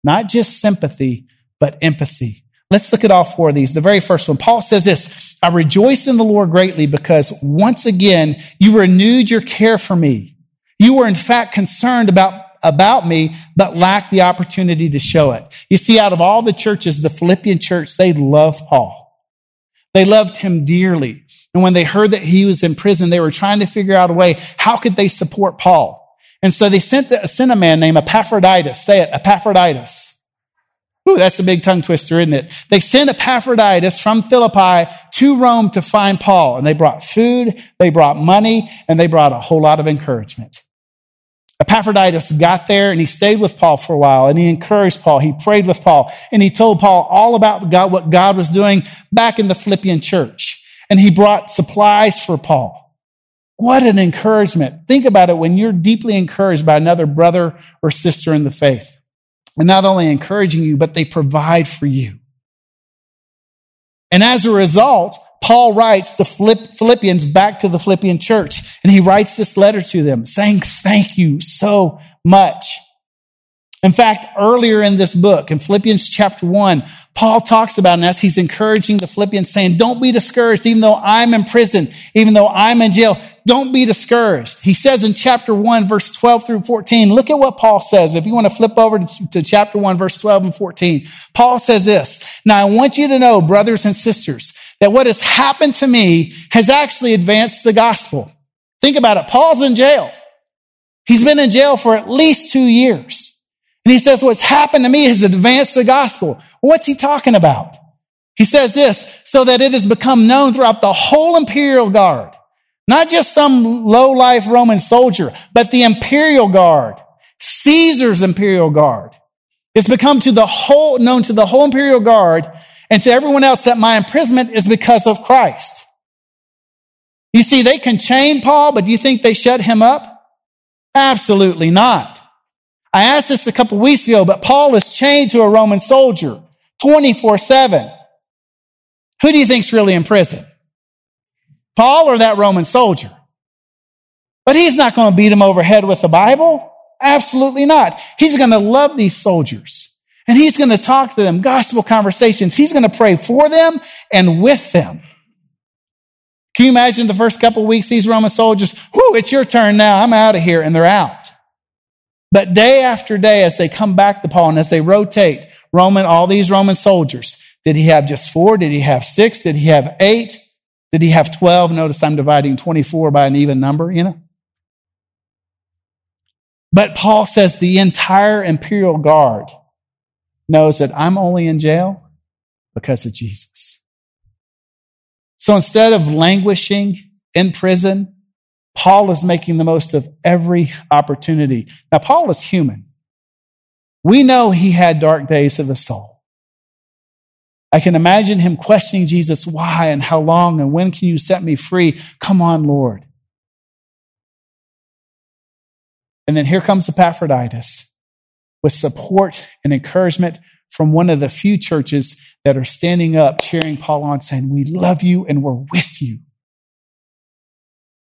Not 0.02 0.28
just 0.28 0.60
sympathy, 0.60 1.28
but 1.60 1.78
empathy. 1.80 2.44
Let's 2.72 2.90
look 2.90 3.04
at 3.04 3.10
all 3.10 3.26
four 3.26 3.50
of 3.50 3.54
these. 3.54 3.74
The 3.74 3.82
very 3.82 4.00
first 4.00 4.28
one, 4.28 4.38
Paul 4.38 4.62
says 4.62 4.86
this, 4.86 5.36
I 5.42 5.48
rejoice 5.48 6.06
in 6.06 6.16
the 6.16 6.24
Lord 6.24 6.50
greatly 6.50 6.86
because 6.86 7.30
once 7.42 7.84
again, 7.84 8.42
you 8.58 8.78
renewed 8.78 9.30
your 9.30 9.42
care 9.42 9.76
for 9.76 9.94
me. 9.94 10.38
You 10.78 10.94
were 10.94 11.06
in 11.06 11.14
fact 11.14 11.52
concerned 11.52 12.08
about, 12.08 12.46
about 12.62 13.06
me, 13.06 13.36
but 13.54 13.76
lacked 13.76 14.10
the 14.10 14.22
opportunity 14.22 14.88
to 14.88 14.98
show 14.98 15.32
it. 15.32 15.44
You 15.68 15.76
see, 15.76 15.98
out 15.98 16.14
of 16.14 16.22
all 16.22 16.40
the 16.40 16.54
churches, 16.54 17.02
the 17.02 17.10
Philippian 17.10 17.58
church, 17.58 17.98
they 17.98 18.14
love 18.14 18.58
Paul. 18.66 19.22
They 19.92 20.06
loved 20.06 20.38
him 20.38 20.64
dearly. 20.64 21.26
And 21.52 21.62
when 21.62 21.74
they 21.74 21.84
heard 21.84 22.12
that 22.12 22.22
he 22.22 22.46
was 22.46 22.62
in 22.62 22.74
prison, 22.74 23.10
they 23.10 23.20
were 23.20 23.30
trying 23.30 23.60
to 23.60 23.66
figure 23.66 23.94
out 23.94 24.08
a 24.08 24.14
way, 24.14 24.42
how 24.56 24.78
could 24.78 24.96
they 24.96 25.08
support 25.08 25.58
Paul? 25.58 26.16
And 26.42 26.54
so 26.54 26.70
they 26.70 26.80
sent, 26.80 27.10
the, 27.10 27.26
sent 27.26 27.52
a 27.52 27.56
man 27.56 27.80
named 27.80 27.98
Epaphroditus. 27.98 28.82
Say 28.82 29.02
it, 29.02 29.10
Epaphroditus. 29.12 30.11
Ooh, 31.08 31.16
that's 31.16 31.40
a 31.40 31.44
big 31.44 31.62
tongue 31.62 31.82
twister, 31.82 32.20
isn't 32.20 32.32
it? 32.32 32.52
They 32.70 32.78
sent 32.78 33.10
Epaphroditus 33.10 34.00
from 34.00 34.22
Philippi 34.22 34.90
to 35.14 35.38
Rome 35.38 35.70
to 35.70 35.82
find 35.82 36.20
Paul. 36.20 36.58
And 36.58 36.66
they 36.66 36.74
brought 36.74 37.02
food, 37.02 37.54
they 37.78 37.90
brought 37.90 38.16
money, 38.16 38.70
and 38.86 39.00
they 39.00 39.08
brought 39.08 39.32
a 39.32 39.40
whole 39.40 39.60
lot 39.60 39.80
of 39.80 39.88
encouragement. 39.88 40.62
Epaphroditus 41.62 42.32
got 42.32 42.66
there 42.66 42.90
and 42.90 42.98
he 42.98 43.06
stayed 43.06 43.40
with 43.40 43.56
Paul 43.56 43.76
for 43.76 43.94
a 43.94 43.98
while 43.98 44.26
and 44.26 44.36
he 44.36 44.48
encouraged 44.48 45.00
Paul. 45.00 45.20
He 45.20 45.32
prayed 45.32 45.64
with 45.64 45.80
Paul 45.80 46.12
and 46.32 46.42
he 46.42 46.50
told 46.50 46.80
Paul 46.80 47.06
all 47.08 47.36
about 47.36 47.70
God, 47.70 47.92
what 47.92 48.10
God 48.10 48.36
was 48.36 48.50
doing 48.50 48.82
back 49.12 49.38
in 49.38 49.46
the 49.46 49.54
Philippian 49.54 50.00
church. 50.00 50.60
And 50.90 50.98
he 50.98 51.10
brought 51.10 51.50
supplies 51.50 52.22
for 52.22 52.36
Paul. 52.36 52.96
What 53.56 53.84
an 53.84 54.00
encouragement. 54.00 54.88
Think 54.88 55.04
about 55.04 55.30
it 55.30 55.38
when 55.38 55.56
you're 55.56 55.72
deeply 55.72 56.16
encouraged 56.16 56.66
by 56.66 56.76
another 56.76 57.06
brother 57.06 57.56
or 57.80 57.92
sister 57.92 58.34
in 58.34 58.42
the 58.42 58.50
faith. 58.50 58.96
And 59.58 59.66
not 59.66 59.84
only 59.84 60.10
encouraging 60.10 60.62
you, 60.62 60.76
but 60.76 60.94
they 60.94 61.04
provide 61.04 61.68
for 61.68 61.86
you. 61.86 62.18
And 64.10 64.22
as 64.22 64.46
a 64.46 64.50
result, 64.50 65.18
Paul 65.42 65.74
writes 65.74 66.12
the 66.12 66.24
Philippians 66.24 67.26
back 67.26 67.58
to 67.60 67.68
the 67.68 67.78
Philippian 67.78 68.18
church, 68.18 68.62
and 68.82 68.92
he 68.92 69.00
writes 69.00 69.36
this 69.36 69.56
letter 69.56 69.82
to 69.82 70.02
them 70.02 70.24
saying, 70.24 70.60
Thank 70.60 71.18
you 71.18 71.40
so 71.40 71.98
much. 72.24 72.78
In 73.82 73.90
fact, 73.90 74.26
earlier 74.38 74.80
in 74.80 74.96
this 74.96 75.12
book, 75.12 75.50
in 75.50 75.58
Philippians 75.58 76.08
chapter 76.08 76.46
1, 76.46 76.84
Paul 77.14 77.40
talks 77.40 77.78
about, 77.78 77.94
and 77.94 78.04
as 78.04 78.20
he's 78.20 78.38
encouraging 78.38 79.00
the 79.00 79.08
Philippians, 79.08 79.50
saying, 79.50 79.76
Don't 79.76 80.00
be 80.00 80.12
discouraged, 80.12 80.66
even 80.66 80.80
though 80.80 80.94
I'm 80.94 81.34
in 81.34 81.44
prison, 81.44 81.92
even 82.14 82.32
though 82.32 82.48
I'm 82.48 82.80
in 82.80 82.92
jail. 82.92 83.20
Don't 83.44 83.72
be 83.72 83.84
discouraged. 83.84 84.60
He 84.60 84.74
says 84.74 85.02
in 85.02 85.14
chapter 85.14 85.52
1, 85.52 85.88
verse 85.88 86.10
12 86.10 86.46
through 86.46 86.62
14, 86.62 87.12
look 87.12 87.28
at 87.28 87.38
what 87.38 87.58
Paul 87.58 87.80
says. 87.80 88.14
If 88.14 88.24
you 88.24 88.32
want 88.32 88.46
to 88.46 88.54
flip 88.54 88.78
over 88.78 89.00
to, 89.00 89.42
chapter 89.42 89.78
1, 89.78 89.98
verse 89.98 90.16
12 90.18 90.44
and 90.44 90.54
14, 90.54 91.08
Paul 91.34 91.58
says 91.58 91.84
this. 91.84 92.20
Now 92.44 92.58
I 92.58 92.70
want 92.70 92.98
you 92.98 93.08
to 93.08 93.18
know, 93.18 93.40
brothers 93.40 93.84
and 93.84 93.96
sisters, 93.96 94.54
that 94.80 94.92
what 94.92 95.06
has 95.06 95.20
happened 95.20 95.74
to 95.74 95.88
me 95.88 96.34
has 96.50 96.70
actually 96.70 97.14
advanced 97.14 97.64
the 97.64 97.72
gospel. 97.72 98.30
Think 98.80 98.96
about 98.96 99.16
it. 99.16 99.26
Paul's 99.26 99.62
in 99.62 99.74
jail. 99.74 100.12
He's 101.04 101.24
been 101.24 101.40
in 101.40 101.50
jail 101.50 101.76
for 101.76 101.96
at 101.96 102.08
least 102.08 102.52
two 102.52 102.60
years. 102.60 103.40
And 103.84 103.92
he 103.92 103.98
says, 103.98 104.22
what's 104.22 104.40
happened 104.40 104.84
to 104.84 104.90
me 104.90 105.06
has 105.06 105.24
advanced 105.24 105.74
the 105.74 105.82
gospel. 105.82 106.40
What's 106.60 106.86
he 106.86 106.94
talking 106.94 107.34
about? 107.34 107.76
He 108.36 108.44
says 108.44 108.72
this, 108.72 109.12
so 109.24 109.44
that 109.44 109.60
it 109.60 109.72
has 109.72 109.84
become 109.84 110.28
known 110.28 110.54
throughout 110.54 110.80
the 110.80 110.92
whole 110.92 111.36
imperial 111.36 111.90
guard 111.90 112.32
not 112.88 113.08
just 113.08 113.34
some 113.34 113.84
low-life 113.84 114.46
Roman 114.46 114.78
soldier, 114.78 115.32
but 115.54 115.70
the 115.70 115.84
imperial 115.84 116.48
guard, 116.48 116.96
Caesar's 117.40 118.22
imperial 118.22 118.70
guard. 118.70 119.12
It's 119.74 119.88
become 119.88 120.20
to 120.20 120.32
the 120.32 120.46
whole, 120.46 120.98
known 120.98 121.22
to 121.24 121.32
the 121.32 121.46
whole 121.46 121.64
imperial 121.64 122.00
guard 122.00 122.50
and 122.90 123.02
to 123.02 123.10
everyone 123.10 123.44
else 123.44 123.64
that 123.64 123.78
my 123.78 123.96
imprisonment 123.96 124.50
is 124.50 124.66
because 124.66 125.06
of 125.06 125.24
Christ. 125.24 125.86
You 127.32 127.42
see, 127.42 127.62
they 127.62 127.78
can 127.78 127.98
chain 127.98 128.42
Paul, 128.42 128.72
but 128.72 128.84
do 128.84 128.90
you 128.90 128.98
think 128.98 129.22
they 129.22 129.32
shut 129.32 129.62
him 129.62 129.80
up? 129.80 130.12
Absolutely 130.94 131.70
not. 131.70 132.20
I 132.92 133.04
asked 133.04 133.30
this 133.30 133.46
a 133.46 133.52
couple 133.52 133.78
weeks 133.78 134.06
ago, 134.06 134.24
but 134.24 134.42
Paul 134.42 134.74
is 134.74 134.92
chained 134.92 135.30
to 135.30 135.40
a 135.40 135.48
Roman 135.48 135.80
soldier 135.80 136.42
24 136.82 137.38
7. 137.38 137.90
Who 139.22 139.32
do 139.32 139.38
you 139.38 139.46
think's 139.46 139.72
really 139.72 139.94
in 139.94 140.04
prison? 140.04 140.44
Paul 141.76 142.06
or 142.06 142.18
that 142.18 142.36
Roman 142.36 142.64
soldier. 142.64 143.10
But 144.44 144.56
he's 144.56 144.76
not 144.76 144.94
going 144.94 145.12
to 145.12 145.16
beat 145.16 145.32
him 145.32 145.42
over 145.42 145.62
head 145.62 145.84
with 145.84 146.00
the 146.00 146.08
Bible. 146.08 146.72
Absolutely 147.00 147.66
not. 147.66 147.98
He's 148.18 148.36
going 148.36 148.50
to 148.50 148.58
love 148.58 148.96
these 148.96 149.16
soldiers 149.16 149.92
and 150.28 150.36
he's 150.36 150.56
going 150.56 150.70
to 150.70 150.78
talk 150.78 151.14
to 151.14 151.22
them, 151.22 151.40
gospel 151.40 151.82
conversations. 151.82 152.54
He's 152.54 152.72
going 152.72 152.88
to 152.88 152.96
pray 152.96 153.16
for 153.16 153.48
them 153.48 153.80
and 154.12 154.42
with 154.42 154.72
them. 154.72 155.02
Can 156.54 156.66
you 156.66 156.70
imagine 156.70 157.06
the 157.06 157.14
first 157.14 157.40
couple 157.40 157.66
weeks, 157.66 157.88
these 157.88 158.06
Roman 158.06 158.30
soldiers, 158.30 158.74
whoo, 158.94 159.14
it's 159.16 159.32
your 159.32 159.44
turn 159.44 159.76
now. 159.76 159.96
I'm 159.96 160.12
out 160.12 160.36
of 160.36 160.42
here. 160.42 160.62
And 160.62 160.74
they're 160.74 160.84
out. 160.84 161.30
But 162.30 162.54
day 162.54 162.82
after 162.82 163.18
day, 163.18 163.42
as 163.42 163.58
they 163.58 163.68
come 163.68 163.96
back 163.96 164.22
to 164.22 164.28
Paul 164.28 164.50
and 164.50 164.58
as 164.58 164.70
they 164.70 164.80
rotate 164.80 165.46
Roman, 165.72 166.06
all 166.06 166.26
these 166.26 166.50
Roman 166.50 166.74
soldiers, 166.74 167.36
did 167.64 167.76
he 167.76 167.86
have 167.86 168.06
just 168.06 168.30
four? 168.30 168.58
Did 168.58 168.72
he 168.72 168.80
have 168.80 169.04
six? 169.04 169.42
Did 169.42 169.56
he 169.56 169.68
have 169.68 169.96
eight? 170.00 170.38
Did 170.92 171.02
he 171.02 171.10
have 171.10 171.36
12? 171.36 171.72
Notice 171.72 172.02
I'm 172.02 172.16
dividing 172.16 172.58
24 172.58 173.10
by 173.10 173.26
an 173.26 173.36
even 173.36 173.60
number, 173.60 173.90
you 173.90 174.04
know? 174.04 174.20
But 176.72 176.94
Paul 176.94 177.26
says 177.26 177.58
the 177.58 177.78
entire 177.78 178.44
imperial 178.44 178.98
guard 178.98 179.50
knows 180.48 180.78
that 180.78 180.96
I'm 180.96 181.18
only 181.18 181.46
in 181.46 181.58
jail 181.58 182.08
because 182.74 183.04
of 183.04 183.12
Jesus. 183.12 183.80
So 185.38 185.56
instead 185.56 185.92
of 185.92 186.12
languishing 186.12 186.98
in 187.34 187.52
prison, 187.52 188.14
Paul 188.74 189.10
is 189.10 189.24
making 189.24 189.58
the 189.58 189.64
most 189.64 189.92
of 189.92 190.08
every 190.24 190.72
opportunity. 190.90 191.68
Now, 191.90 191.98
Paul 191.98 192.30
is 192.30 192.40
human. 192.40 192.86
We 194.04 194.22
know 194.22 194.50
he 194.50 194.72
had 194.72 195.00
dark 195.00 195.28
days 195.28 195.58
of 195.58 195.66
the 195.66 195.76
soul. 195.76 196.11
I 197.72 197.80
can 197.80 197.94
imagine 197.94 198.38
him 198.38 198.56
questioning 198.58 199.06
Jesus, 199.06 199.46
why 199.46 199.86
and 199.86 200.02
how 200.02 200.20
long 200.20 200.60
and 200.60 200.72
when 200.72 200.90
can 200.90 201.08
you 201.08 201.16
set 201.16 201.42
me 201.42 201.56
free? 201.56 202.00
Come 202.20 202.42
on, 202.42 202.64
Lord. 202.64 203.06
And 206.26 206.36
then 206.36 206.46
here 206.46 206.60
comes 206.60 206.88
Epaphroditus 206.88 207.90
with 208.62 208.74
support 208.74 209.46
and 209.64 209.72
encouragement 209.72 210.38
from 210.70 210.92
one 210.92 211.10
of 211.10 211.20
the 211.20 211.28
few 211.28 211.58
churches 211.58 212.20
that 212.44 212.56
are 212.56 212.64
standing 212.64 213.16
up, 213.16 213.40
cheering 213.40 213.76
Paul 213.76 214.02
on, 214.02 214.20
saying, 214.20 214.48
We 214.48 214.64
love 214.64 215.02
you 215.02 215.26
and 215.26 215.42
we're 215.42 215.64
with 215.72 216.00
you. 216.00 216.20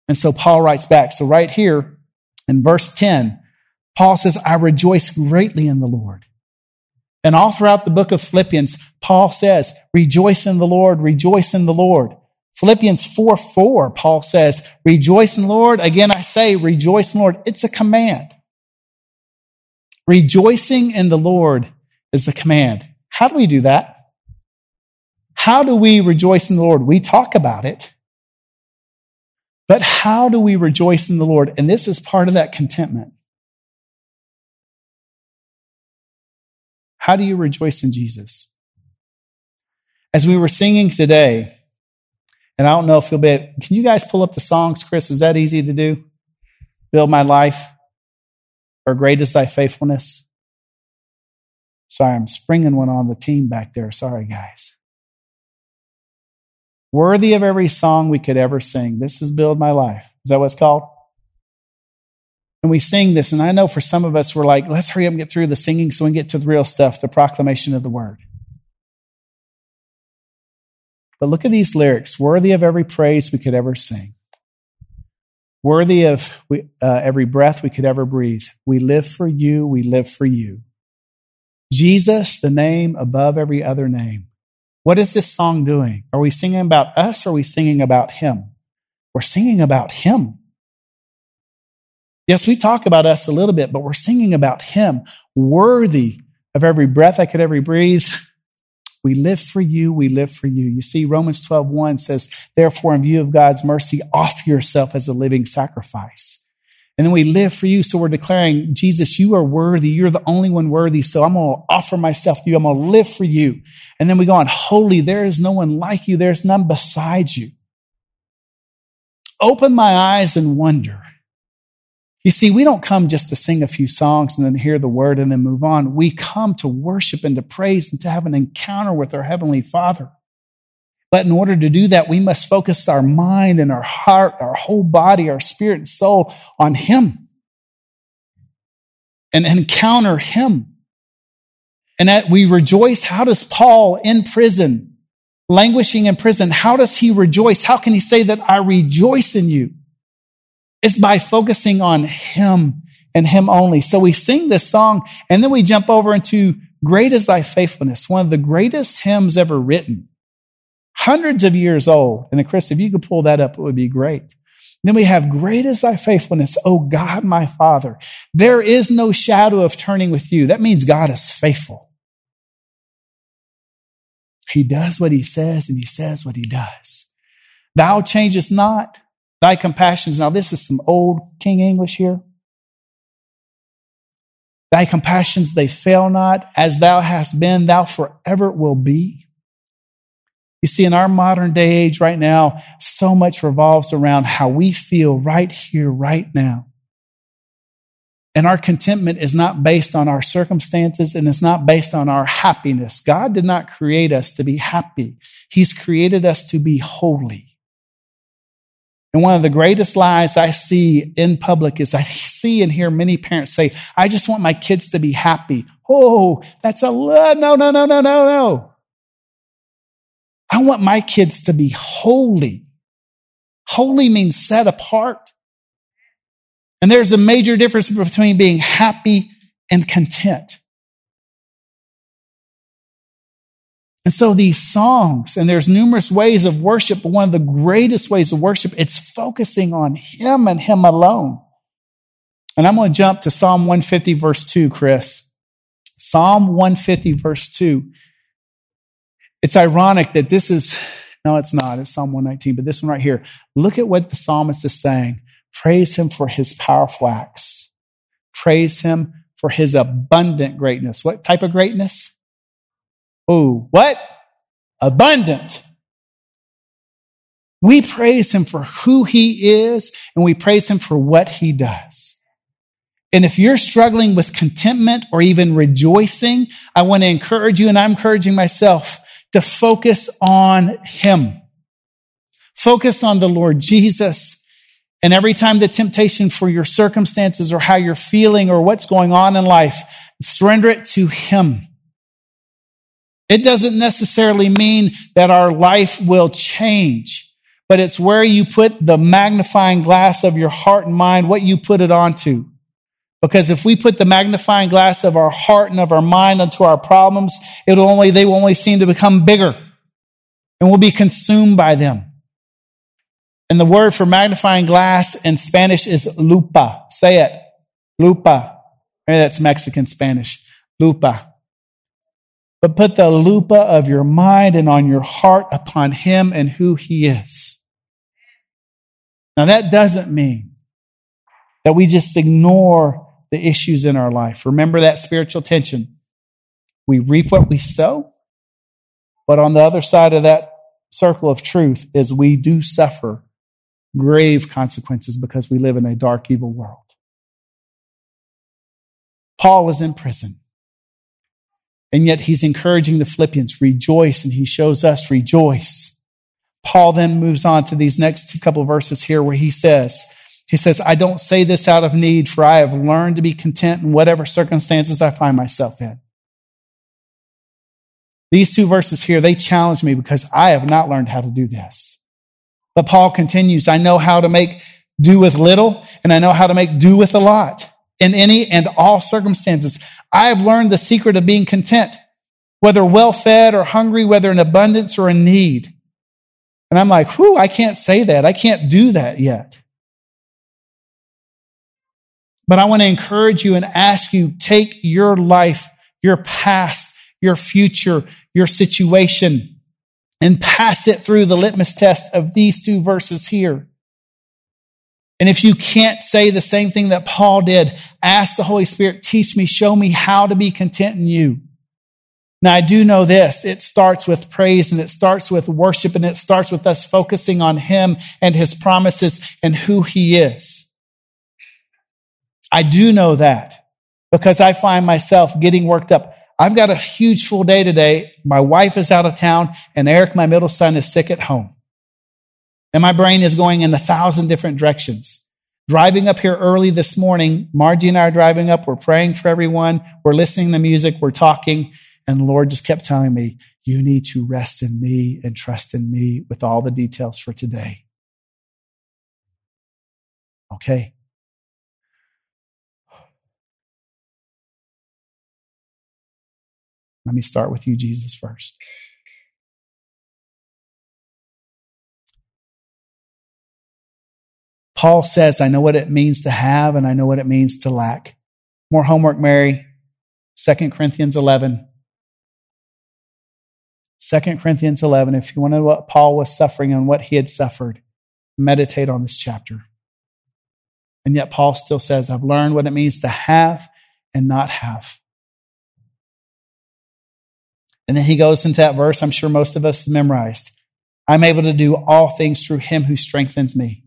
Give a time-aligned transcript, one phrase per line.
[0.07, 1.11] And so Paul writes back.
[1.11, 1.97] So, right here
[2.47, 3.39] in verse 10,
[3.97, 6.26] Paul says, I rejoice greatly in the Lord.
[7.23, 11.65] And all throughout the book of Philippians, Paul says, rejoice in the Lord, rejoice in
[11.65, 12.15] the Lord.
[12.55, 15.79] Philippians 4 4, Paul says, rejoice in the Lord.
[15.79, 17.41] Again, I say, rejoice in the Lord.
[17.45, 18.33] It's a command.
[20.07, 21.67] Rejoicing in the Lord
[22.13, 22.87] is a command.
[23.09, 23.95] How do we do that?
[25.33, 26.81] How do we rejoice in the Lord?
[26.81, 27.93] We talk about it.
[29.67, 31.53] But how do we rejoice in the Lord?
[31.57, 33.13] And this is part of that contentment.
[37.07, 38.53] How do you rejoice in Jesus?
[40.13, 41.57] As we were singing today,
[42.57, 45.09] and I don't know if you'll be, can you guys pull up the songs, Chris?
[45.09, 46.03] Is that easy to do?
[46.91, 47.65] Build my life,
[48.85, 50.27] or great is thy faithfulness.
[51.87, 53.89] Sorry, I'm springing one on the team back there.
[53.89, 54.75] Sorry, guys.
[56.91, 58.99] Worthy of every song we could ever sing.
[58.99, 60.03] This is Build My Life.
[60.25, 60.83] Is that what it's called?
[62.63, 65.05] And we sing this, and I know for some of us, we're like, let's hurry
[65.05, 67.07] up and get through the singing so we can get to the real stuff, the
[67.07, 68.17] proclamation of the word.
[71.19, 74.15] But look at these lyrics worthy of every praise we could ever sing,
[75.63, 78.43] worthy of uh, every breath we could ever breathe.
[78.65, 80.61] We live for you, we live for you.
[81.71, 84.27] Jesus, the name above every other name.
[84.83, 86.05] What is this song doing?
[86.13, 88.51] Are we singing about us or are we singing about Him?
[89.13, 90.36] We're singing about Him.
[92.27, 96.19] Yes, we talk about us a little bit, but we're singing about Him, worthy
[96.53, 98.07] of every breath I could ever breathe.
[99.03, 99.93] We live for you.
[99.93, 100.65] We live for you.
[100.65, 105.07] You see, Romans 12, 1 says, therefore, in view of God's mercy, offer yourself as
[105.07, 106.45] a living sacrifice.
[106.97, 107.83] And then we live for you.
[107.83, 109.91] So we're declaring, Jesus, you are worthy.
[109.91, 111.03] You're the only one worthy.
[111.03, 112.57] So I'm going to offer myself to you.
[112.57, 113.61] I'm going to live for you.
[113.97, 116.17] And then we go on, holy, there is no one like you.
[116.17, 117.51] There's none beside you.
[119.39, 121.06] Open my eyes and wonder
[122.27, 124.87] You see, we don't come just to sing a few songs and then hear the
[124.89, 125.95] word and then move on.
[125.95, 129.61] We come to worship and to praise and to have an encounter with our Heavenly
[129.61, 130.11] Father.
[131.09, 134.55] But in order to do that, we must focus our mind and our heart, our
[134.55, 137.29] whole body, our spirit and soul on Him
[139.31, 140.75] and encounter Him.
[141.97, 143.05] And that we rejoice.
[143.05, 144.97] How does Paul in prison,
[145.47, 147.63] languishing in prison, how does he rejoice?
[147.63, 149.75] How can he say that I rejoice in you?
[150.81, 152.83] It's by focusing on Him
[153.15, 153.81] and Him only.
[153.81, 158.07] So we sing this song and then we jump over into Great is Thy Faithfulness,
[158.07, 160.09] one of the greatest hymns ever written
[160.97, 162.25] hundreds of years old.
[162.31, 164.23] And Chris, if you could pull that up, it would be great.
[164.83, 167.97] Then we have great is thy faithfulness, O God, my Father.
[168.33, 170.47] There is no shadow of turning with you.
[170.47, 171.89] That means God is faithful.
[174.49, 177.11] He does what he says and he says what he does.
[177.75, 178.97] Thou changest not
[179.41, 180.19] thy compassions.
[180.19, 182.21] Now, this is some old King English here.
[184.71, 186.49] Thy compassions, they fail not.
[186.55, 189.27] As thou hast been, thou forever will be.
[190.61, 194.73] You see, in our modern day age right now, so much revolves around how we
[194.73, 196.67] feel right here, right now.
[198.33, 202.25] And our contentment is not based on our circumstances and it's not based on our
[202.25, 202.99] happiness.
[202.99, 205.17] God did not create us to be happy.
[205.49, 207.46] He's created us to be holy.
[209.13, 212.91] And one of the greatest lies I see in public is I see and hear
[212.91, 215.65] many parents say, I just want my kids to be happy.
[215.89, 218.73] Oh, that's a, no, no, no, no, no, no.
[220.51, 222.65] I want my kids to be holy.
[223.67, 225.31] Holy means set apart.
[226.81, 229.31] And there's a major difference between being happy
[229.71, 230.59] and content.
[234.07, 238.09] And so these songs, and there's numerous ways of worship, but one of the greatest
[238.09, 241.41] ways of worship, it's focusing on Him and Him alone.
[242.55, 245.29] And I'm going to jump to Psalm 150, verse 2, Chris.
[245.97, 247.83] Psalm 150, verse 2.
[249.41, 250.79] It's ironic that this is,
[251.25, 251.79] no, it's not.
[251.79, 253.25] It's Psalm 119, but this one right here.
[253.57, 255.19] Look at what the psalmist is saying.
[255.53, 257.71] Praise him for his powerful acts.
[258.33, 261.03] Praise him for his abundant greatness.
[261.03, 262.16] What type of greatness?
[263.27, 263.97] Oh, what?
[264.81, 265.63] Abundant.
[267.61, 272.17] We praise him for who he is and we praise him for what he does.
[273.13, 277.77] And if you're struggling with contentment or even rejoicing, I want to encourage you and
[277.77, 278.99] I'm encouraging myself
[279.31, 281.41] to focus on Him.
[282.55, 284.43] Focus on the Lord Jesus.
[285.03, 289.11] And every time the temptation for your circumstances or how you're feeling or what's going
[289.11, 289.83] on in life,
[290.21, 291.67] surrender it to Him.
[293.29, 297.33] It doesn't necessarily mean that our life will change,
[297.67, 301.57] but it's where you put the magnifying glass of your heart and mind, what you
[301.57, 302.45] put it onto.
[303.21, 306.63] Because if we put the magnifying glass of our heart and of our mind onto
[306.63, 309.55] our problems, it'll only, they will only seem to become bigger
[310.59, 312.11] and we'll be consumed by them.
[313.49, 316.85] And the word for magnifying glass in Spanish is lupa.
[316.89, 317.31] Say it.
[317.99, 318.57] Lupa.
[319.07, 320.43] Maybe that's Mexican Spanish.
[320.79, 321.33] Lupa.
[322.61, 326.75] But put the lupa of your mind and on your heart upon him and who
[326.75, 327.61] he is.
[329.35, 330.55] Now that doesn't mean
[331.63, 334.45] that we just ignore the issues in our life.
[334.45, 335.97] Remember that spiritual tension.
[336.87, 338.13] We reap what we sow,
[339.27, 340.51] but on the other side of that
[340.89, 343.23] circle of truth is we do suffer
[343.95, 346.79] grave consequences because we live in a dark, evil world.
[349.37, 350.39] Paul was in prison.
[351.91, 356.01] And yet he's encouraging the Philippians, rejoice, and he shows us rejoice.
[356.63, 360.03] Paul then moves on to these next two couple verses here where he says,
[360.47, 363.33] he says, I don't say this out of need, for I have learned to be
[363.33, 365.99] content in whatever circumstances I find myself in.
[368.31, 371.47] These two verses here, they challenge me because I have not learned how to do
[371.47, 372.01] this.
[372.75, 374.61] But Paul continues, I know how to make
[374.99, 377.69] do with little, and I know how to make do with a lot
[377.99, 379.79] in any and all circumstances.
[380.11, 381.95] I have learned the secret of being content,
[382.59, 385.73] whether well fed or hungry, whether in abundance or in need.
[386.71, 388.25] And I'm like, whew, I can't say that.
[388.25, 389.57] I can't do that yet.
[392.47, 395.69] But I want to encourage you and ask you take your life,
[396.01, 399.59] your past, your future, your situation,
[400.21, 403.67] and pass it through the litmus test of these two verses here.
[405.19, 409.01] And if you can't say the same thing that Paul did, ask the Holy Spirit,
[409.01, 411.39] teach me, show me how to be content in you.
[412.39, 413.43] Now, I do know this.
[413.43, 417.41] It starts with praise and it starts with worship and it starts with us focusing
[417.41, 420.71] on Him and His promises and who He is.
[422.51, 423.65] I do know that
[424.11, 426.13] because I find myself getting worked up.
[426.37, 428.13] I've got a huge full day today.
[428.23, 431.55] My wife is out of town and Eric, my middle son, is sick at home.
[432.77, 435.27] And my brain is going in a thousand different directions.
[435.67, 438.67] Driving up here early this morning, Margie and I are driving up.
[438.67, 439.81] We're praying for everyone.
[440.03, 440.97] We're listening to music.
[441.01, 441.73] We're talking.
[442.05, 445.73] And the Lord just kept telling me, you need to rest in me and trust
[445.73, 447.85] in me with all the details for today.
[450.53, 450.93] Okay.
[457.07, 458.55] Let me start with you, Jesus, first.
[464.77, 467.59] Paul says, I know what it means to have and I know what it means
[467.61, 468.15] to lack.
[468.69, 469.65] More homework, Mary.
[470.37, 471.67] 2 Corinthians 11.
[473.99, 475.15] 2 Corinthians 11.
[475.15, 477.81] If you want to know what Paul was suffering and what he had suffered,
[478.37, 479.63] meditate on this chapter.
[481.05, 483.67] And yet Paul still says, I've learned what it means to have
[484.13, 484.99] and not have.
[487.87, 490.51] And then he goes into that verse I'm sure most of us memorized.
[491.07, 493.85] I'm able to do all things through him who strengthens me.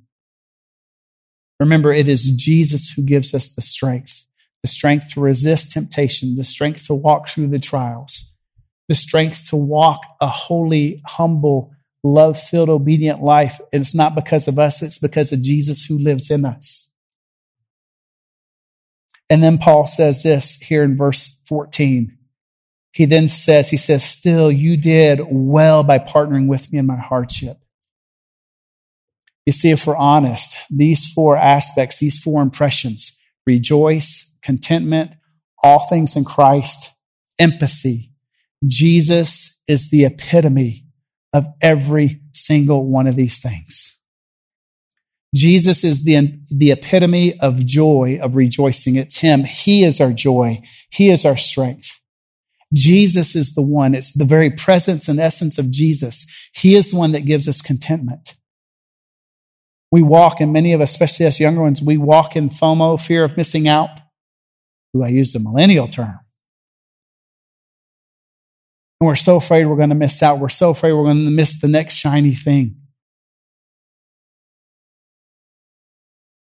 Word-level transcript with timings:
Remember, 1.60 1.92
it 1.92 2.08
is 2.08 2.30
Jesus 2.30 2.90
who 2.90 3.02
gives 3.02 3.34
us 3.34 3.54
the 3.54 3.62
strength 3.62 4.26
the 4.62 4.68
strength 4.68 5.14
to 5.14 5.20
resist 5.20 5.70
temptation, 5.70 6.36
the 6.36 6.44
strength 6.44 6.86
to 6.86 6.94
walk 6.94 7.28
through 7.28 7.48
the 7.48 7.58
trials, 7.58 8.32
the 8.88 8.94
strength 8.94 9.48
to 9.48 9.56
walk 9.56 10.00
a 10.20 10.28
holy, 10.28 11.00
humble, 11.06 11.72
love 12.02 12.40
filled, 12.40 12.68
obedient 12.68 13.22
life. 13.22 13.60
And 13.72 13.80
it's 13.80 13.94
not 13.94 14.14
because 14.14 14.48
of 14.48 14.58
us, 14.58 14.82
it's 14.82 14.98
because 14.98 15.32
of 15.32 15.42
Jesus 15.42 15.84
who 15.84 15.98
lives 15.98 16.30
in 16.30 16.44
us. 16.44 16.90
And 19.28 19.42
then 19.42 19.58
Paul 19.58 19.86
says 19.86 20.22
this 20.22 20.56
here 20.56 20.82
in 20.82 20.96
verse 20.96 21.40
14. 21.46 22.16
He 22.92 23.04
then 23.04 23.28
says, 23.28 23.70
he 23.70 23.76
says, 23.76 24.04
still 24.04 24.50
you 24.50 24.76
did 24.76 25.20
well 25.30 25.84
by 25.84 26.00
partnering 26.00 26.48
with 26.48 26.72
me 26.72 26.80
in 26.80 26.86
my 26.86 26.96
hardship. 26.96 27.59
You 29.46 29.52
see, 29.52 29.70
if 29.70 29.86
we're 29.86 29.96
honest, 29.96 30.56
these 30.70 31.10
four 31.12 31.36
aspects, 31.36 31.98
these 31.98 32.18
four 32.18 32.42
impressions, 32.42 33.18
rejoice, 33.46 34.36
contentment, 34.42 35.12
all 35.62 35.86
things 35.88 36.16
in 36.16 36.24
Christ, 36.24 36.90
empathy. 37.38 38.12
Jesus 38.66 39.60
is 39.66 39.90
the 39.90 40.04
epitome 40.04 40.86
of 41.32 41.46
every 41.62 42.20
single 42.32 42.86
one 42.86 43.06
of 43.06 43.16
these 43.16 43.40
things. 43.40 43.96
Jesus 45.34 45.84
is 45.84 46.04
the, 46.04 46.40
the 46.50 46.72
epitome 46.72 47.38
of 47.38 47.64
joy, 47.64 48.18
of 48.20 48.34
rejoicing. 48.34 48.96
It's 48.96 49.18
Him. 49.18 49.44
He 49.44 49.84
is 49.84 50.00
our 50.00 50.12
joy. 50.12 50.60
He 50.90 51.10
is 51.10 51.24
our 51.24 51.36
strength. 51.36 52.00
Jesus 52.74 53.34
is 53.36 53.54
the 53.54 53.62
one. 53.62 53.94
It's 53.94 54.12
the 54.12 54.24
very 54.24 54.50
presence 54.50 55.08
and 55.08 55.20
essence 55.20 55.58
of 55.58 55.70
Jesus. 55.70 56.26
He 56.52 56.74
is 56.74 56.90
the 56.90 56.96
one 56.96 57.12
that 57.12 57.24
gives 57.24 57.48
us 57.48 57.62
contentment. 57.62 58.34
We 59.92 60.02
walk, 60.02 60.40
and 60.40 60.52
many 60.52 60.72
of 60.72 60.80
us, 60.80 60.92
especially 60.92 61.26
us 61.26 61.40
younger 61.40 61.62
ones, 61.62 61.82
we 61.82 61.96
walk 61.96 62.36
in 62.36 62.48
FOMO, 62.48 63.00
fear 63.00 63.24
of 63.24 63.36
missing 63.36 63.66
out. 63.66 63.90
Who 64.92 65.04
I 65.04 65.08
used 65.08 65.36
a 65.36 65.38
millennial 65.38 65.86
term. 65.86 66.18
And 69.00 69.06
we're 69.06 69.16
so 69.16 69.36
afraid 69.36 69.66
we're 69.66 69.76
going 69.76 69.90
to 69.90 69.94
miss 69.94 70.22
out. 70.22 70.40
We're 70.40 70.48
so 70.48 70.70
afraid 70.70 70.92
we're 70.92 71.04
going 71.04 71.24
to 71.24 71.30
miss 71.30 71.60
the 71.60 71.68
next 71.68 71.94
shiny 71.94 72.34
thing. 72.34 72.76